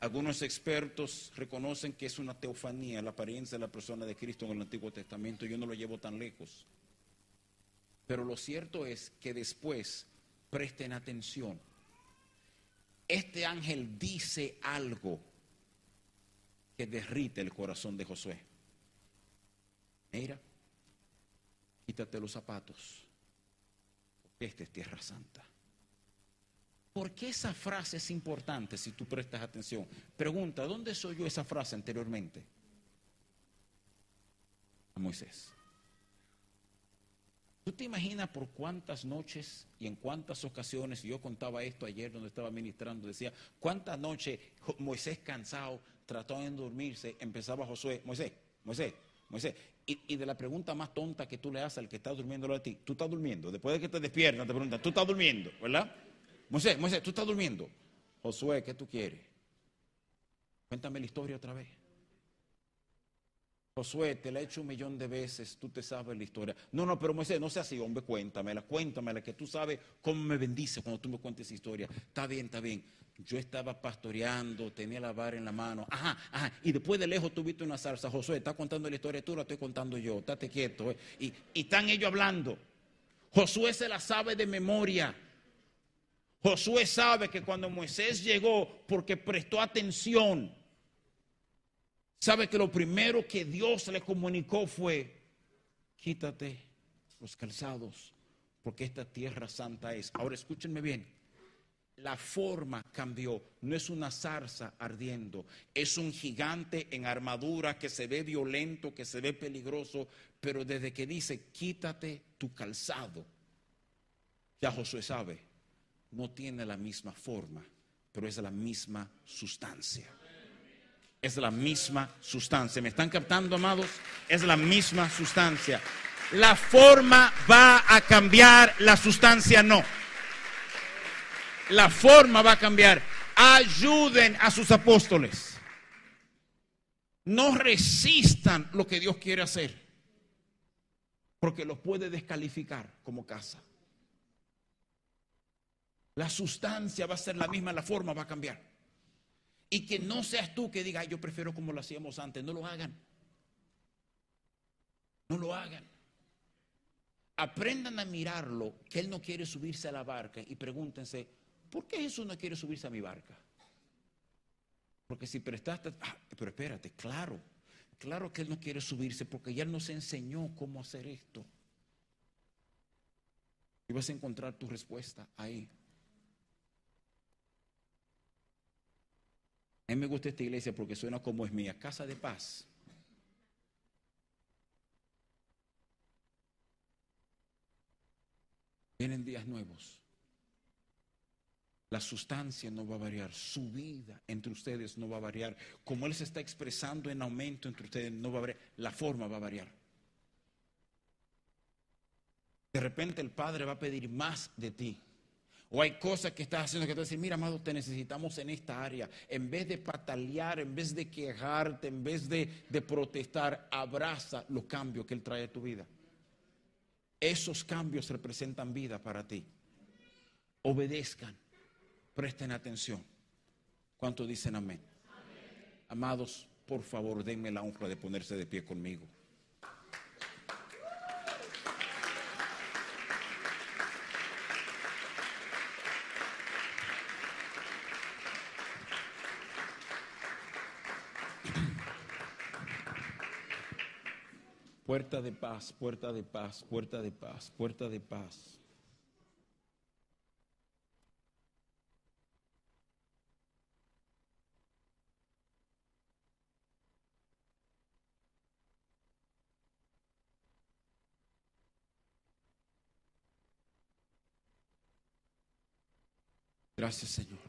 [0.00, 4.52] Algunos expertos reconocen que es una teofanía, la apariencia de la persona de Cristo en
[4.52, 5.46] el Antiguo Testamento.
[5.46, 6.66] Yo no lo llevo tan lejos.
[8.06, 10.06] Pero lo cierto es que después
[10.50, 11.58] presten atención
[13.08, 15.20] este ángel dice algo
[16.76, 18.38] que derrite el corazón de Josué.
[20.14, 20.38] Mira,
[21.84, 23.04] quítate los zapatos,
[24.22, 25.44] porque esta es tierra santa.
[26.92, 29.84] ¿Por qué esa frase es importante si tú prestas atención?
[30.16, 32.44] Pregunta, ¿dónde soy yo esa frase anteriormente?
[34.94, 35.50] A Moisés.
[37.64, 42.28] ¿Tú te imaginas por cuántas noches y en cuántas ocasiones, yo contaba esto ayer donde
[42.28, 44.38] estaba ministrando, decía, cuántas noches
[44.78, 48.32] Moisés cansado, trató de dormirse, empezaba Josué, Moisés,
[48.62, 48.94] Moisés,
[49.28, 49.54] Moisés,
[49.86, 52.62] y, de la pregunta más tonta que tú le haces al que está durmiendo a
[52.62, 55.94] ti, tú estás durmiendo, después de que te despiertas te preguntan, tú estás durmiendo, ¿verdad?
[56.48, 57.68] Moisés, Moisés, tú estás durmiendo.
[58.22, 59.20] Josué, ¿qué tú quieres?
[60.68, 61.68] Cuéntame la historia otra vez.
[63.76, 66.54] Josué, te la he hecho un millón de veces, tú te sabes la historia.
[66.70, 70.36] No, no, pero Moisés, no sea así, hombre, cuéntamela, cuéntamela, que tú sabes cómo me
[70.36, 71.88] bendice cuando tú me cuentes esa historia.
[71.92, 72.84] Está bien, está bien.
[73.26, 75.88] Yo estaba pastoreando, tenía la vara en la mano.
[75.90, 76.52] Ajá, ajá.
[76.62, 78.08] Y después de lejos tuviste una salsa.
[78.08, 80.20] Josué, está contando la historia, tú la estoy contando yo.
[80.20, 80.92] Estate quieto.
[80.92, 80.96] Eh.
[81.18, 82.56] Y, y están ellos hablando.
[83.32, 85.12] Josué se la sabe de memoria.
[86.44, 90.54] Josué sabe que cuando Moisés llegó, porque prestó atención,
[92.24, 95.14] sabe que lo primero que Dios le comunicó fue,
[95.94, 96.58] quítate
[97.20, 98.14] los calzados,
[98.62, 100.10] porque esta tierra santa es.
[100.14, 101.06] Ahora escúchenme bien,
[101.96, 105.44] la forma cambió, no es una zarza ardiendo,
[105.74, 110.08] es un gigante en armadura que se ve violento, que se ve peligroso,
[110.40, 113.26] pero desde que dice, quítate tu calzado,
[114.62, 115.40] ya Josué sabe,
[116.12, 117.62] no tiene la misma forma,
[118.10, 120.10] pero es la misma sustancia
[121.24, 122.82] es la misma sustancia.
[122.82, 123.86] ¿Me están captando, amados?
[124.28, 125.80] Es la misma sustancia.
[126.32, 129.82] La forma va a cambiar, la sustancia no.
[131.70, 133.00] La forma va a cambiar.
[133.36, 135.56] Ayuden a sus apóstoles.
[137.24, 139.74] No resistan lo que Dios quiere hacer,
[141.40, 143.62] porque los puede descalificar como casa.
[146.16, 148.73] La sustancia va a ser la misma, la forma va a cambiar.
[149.74, 152.44] Y que no seas tú que diga, yo prefiero como lo hacíamos antes.
[152.44, 152.94] No lo hagan.
[155.28, 155.84] No lo hagan.
[157.34, 161.28] Aprendan a mirarlo, que Él no quiere subirse a la barca y pregúntense,
[161.68, 163.36] ¿por qué Jesús no quiere subirse a mi barca?
[165.08, 167.40] Porque si prestaste, ah, pero espérate, claro,
[167.98, 171.44] claro que Él no quiere subirse porque ya nos enseñó cómo hacer esto.
[173.88, 175.68] Y vas a encontrar tu respuesta ahí.
[179.86, 182.66] A mí me gusta esta iglesia porque suena como es mía, casa de paz.
[188.98, 190.00] Vienen días nuevos.
[191.90, 195.56] La sustancia no va a variar, su vida entre ustedes no va a variar.
[195.84, 198.58] Como Él se está expresando en aumento entre ustedes, no va a variar.
[198.78, 199.68] La forma va a variar.
[202.72, 204.98] De repente el Padre va a pedir más de ti.
[205.76, 208.80] O hay cosas que estás haciendo que te decir, mira, amado, te necesitamos en esta
[208.80, 209.10] área.
[209.28, 214.66] En vez de patalear, en vez de quejarte, en vez de, de protestar, abraza los
[214.66, 215.84] cambios que Él trae a tu vida.
[217.18, 219.44] Esos cambios representan vida para ti.
[220.62, 221.36] Obedezcan,
[222.14, 223.02] presten atención.
[223.96, 224.80] ¿Cuánto dicen amén?
[225.88, 229.08] Amados, por favor, denme la honra de ponerse de pie conmigo.
[244.94, 248.60] Puerta de paz, puerta de paz, puerta de paz, puerta de paz.
[266.76, 267.40] Gracias Señor.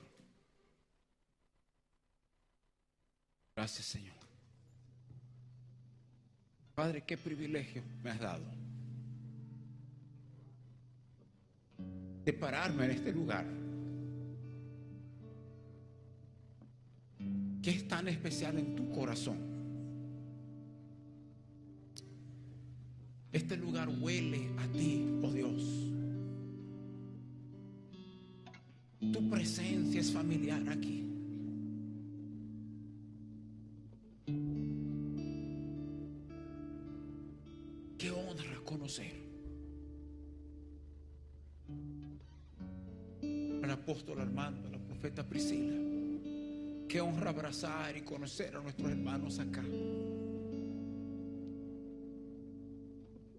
[3.56, 4.15] Gracias Señor.
[6.76, 8.44] Padre, qué privilegio me has dado
[12.26, 13.46] de pararme en este lugar.
[17.62, 19.38] ¿Qué es tan especial en tu corazón?
[23.32, 25.64] Este lugar huele a ti, oh Dios.
[29.14, 31.05] Tu presencia es familiar aquí.
[43.96, 45.74] Apóstol Armando, la profeta Priscila.
[46.86, 49.64] Qué honra abrazar y conocer a nuestros hermanos acá.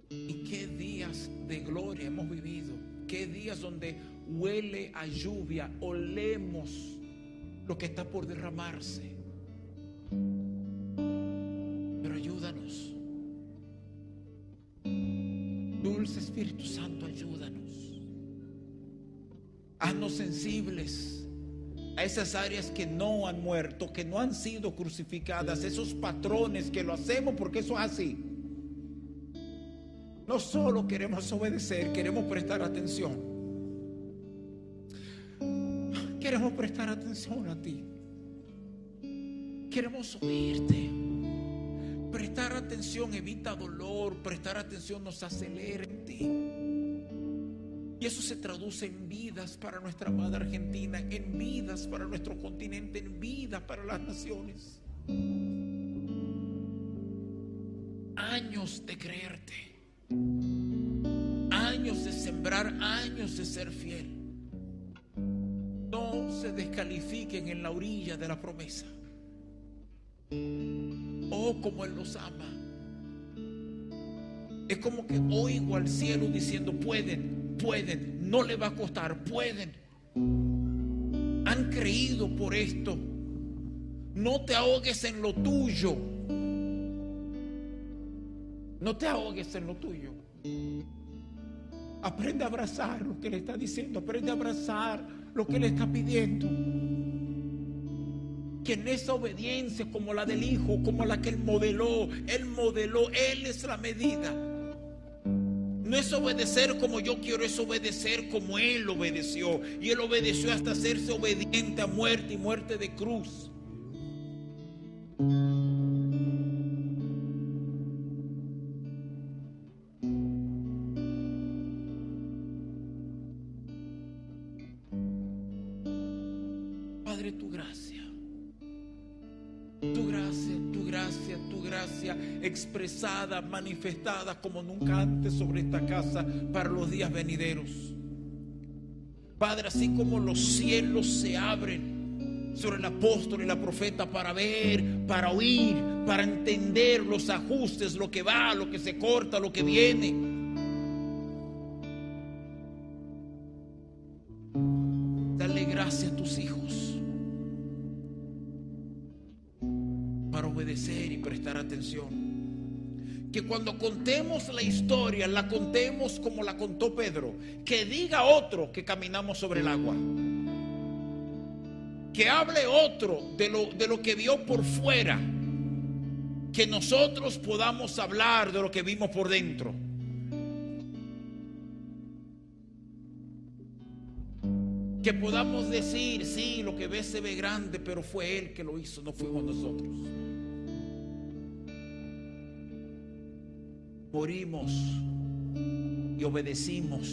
[0.09, 2.75] Y qué días de gloria hemos vivido.
[3.07, 6.97] Qué días donde huele a lluvia, olemos
[7.67, 9.15] lo que está por derramarse.
[12.03, 12.95] Pero ayúdanos.
[15.83, 17.96] Dulce Espíritu Santo, ayúdanos.
[19.79, 21.27] Haznos sensibles
[21.97, 26.83] a esas áreas que no han muerto, que no han sido crucificadas, esos patrones que
[26.83, 28.19] lo hacemos porque eso es así.
[30.27, 33.37] No solo queremos obedecer, queremos prestar atención.
[36.21, 37.85] Queremos prestar atención a ti.
[39.71, 40.91] Queremos oírte.
[42.11, 46.46] Prestar atención evita dolor, prestar atención nos acelera en ti.
[48.07, 53.19] Eso se traduce en vidas para nuestra amada Argentina, en vidas para nuestro continente, en
[53.19, 54.81] vidas para las naciones.
[58.15, 59.75] Años de creerte,
[61.51, 64.07] años de sembrar, años de ser fiel.
[65.91, 68.87] No se descalifiquen en la orilla de la promesa.
[71.33, 72.53] Oh, como Él los ama.
[74.69, 79.73] Es como que oigo al cielo diciendo, pueden, pueden, no le va a costar, pueden.
[80.15, 82.97] Han creído por esto.
[84.15, 85.97] No te ahogues en lo tuyo.
[88.81, 90.13] No te ahogues en lo tuyo.
[92.03, 93.99] Aprende a abrazar lo que le está diciendo.
[93.99, 96.47] Aprende a abrazar lo que le está pidiendo.
[98.65, 103.09] Que en esa obediencia como la del Hijo, como la que Él modeló, Él modeló,
[103.11, 104.46] Él es la medida.
[105.87, 109.61] No es obedecer como yo quiero, es obedecer como Él obedeció.
[109.81, 113.51] Y Él obedeció hasta hacerse obediente a muerte y muerte de cruz.
[132.57, 137.71] Expresada, manifestada como nunca antes sobre esta casa para los días venideros.
[139.39, 145.07] Padre, así como los cielos se abren sobre el apóstol y la profeta para ver,
[145.07, 145.77] para oír,
[146.07, 150.15] para entender los ajustes, lo que va, lo que se corta, lo que viene.
[155.37, 156.57] Dale gracias a tus hijos.
[160.37, 162.36] para obedecer y prestar atención.
[163.33, 167.35] Que cuando contemos la historia, la contemos como la contó Pedro.
[167.65, 169.95] Que diga otro que caminamos sobre el agua.
[172.13, 175.21] Que hable otro de lo, de lo que vio por fuera.
[176.53, 179.75] Que nosotros podamos hablar de lo que vimos por dentro.
[185.03, 188.77] Que podamos decir, sí, lo que ves se ve grande, pero fue Él que lo
[188.77, 189.89] hizo, no fuimos nosotros.
[194.17, 194.73] Morimos
[196.19, 197.07] y obedecimos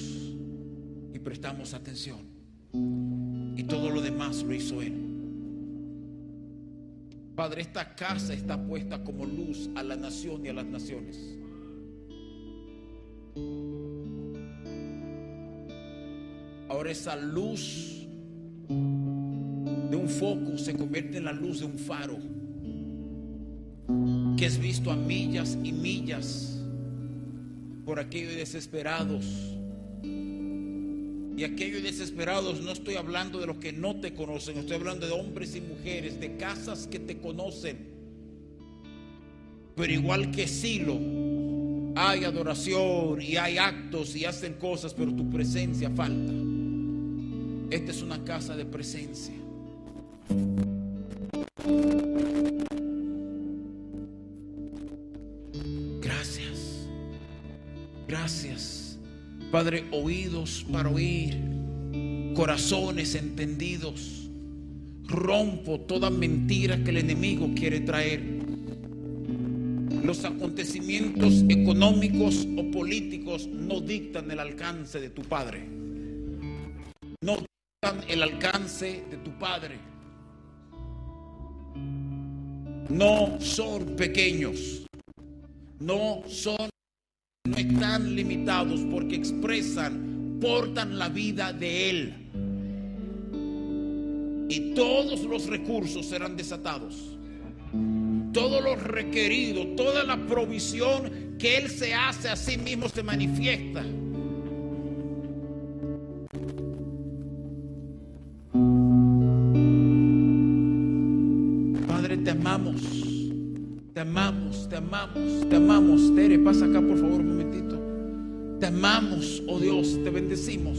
[1.14, 2.22] y prestamos atención.
[3.58, 4.94] Y todo lo demás lo hizo Él.
[7.36, 11.20] Padre, esta casa está puesta como luz a la nación y a las naciones.
[16.70, 18.08] Ahora esa luz
[18.70, 22.18] de un foco se convierte en la luz de un faro
[24.38, 26.63] que es visto a millas y millas
[27.86, 29.26] por aquellos desesperados.
[31.36, 35.14] Y aquellos desesperados no estoy hablando de los que no te conocen, estoy hablando de
[35.14, 37.92] hombres y mujeres, de casas que te conocen.
[39.76, 41.00] Pero igual que Silo,
[41.96, 46.34] hay adoración y hay actos y hacen cosas, pero tu presencia falta.
[47.72, 49.34] Esta es una casa de presencia.
[58.14, 59.00] Gracias.
[59.52, 61.36] Padre, oídos para oír,
[62.36, 64.30] corazones entendidos.
[65.06, 68.22] Rompo toda mentira que el enemigo quiere traer.
[70.04, 75.68] Los acontecimientos económicos o políticos no dictan el alcance de tu Padre.
[77.22, 79.80] No dictan el alcance de tu Padre.
[82.90, 84.86] No son pequeños.
[85.80, 86.70] No son,
[87.46, 92.16] no están limitados porque expresan, portan la vida de Él.
[94.48, 97.18] Y todos los recursos serán desatados.
[98.32, 103.84] Todo lo requerido, toda la provisión que Él se hace a sí mismo se manifiesta.
[114.04, 116.16] Amamos, te amamos, te amamos.
[116.16, 117.80] Tere, pasa acá por favor un momentito.
[118.60, 120.78] Te amamos, oh Dios, te bendecimos.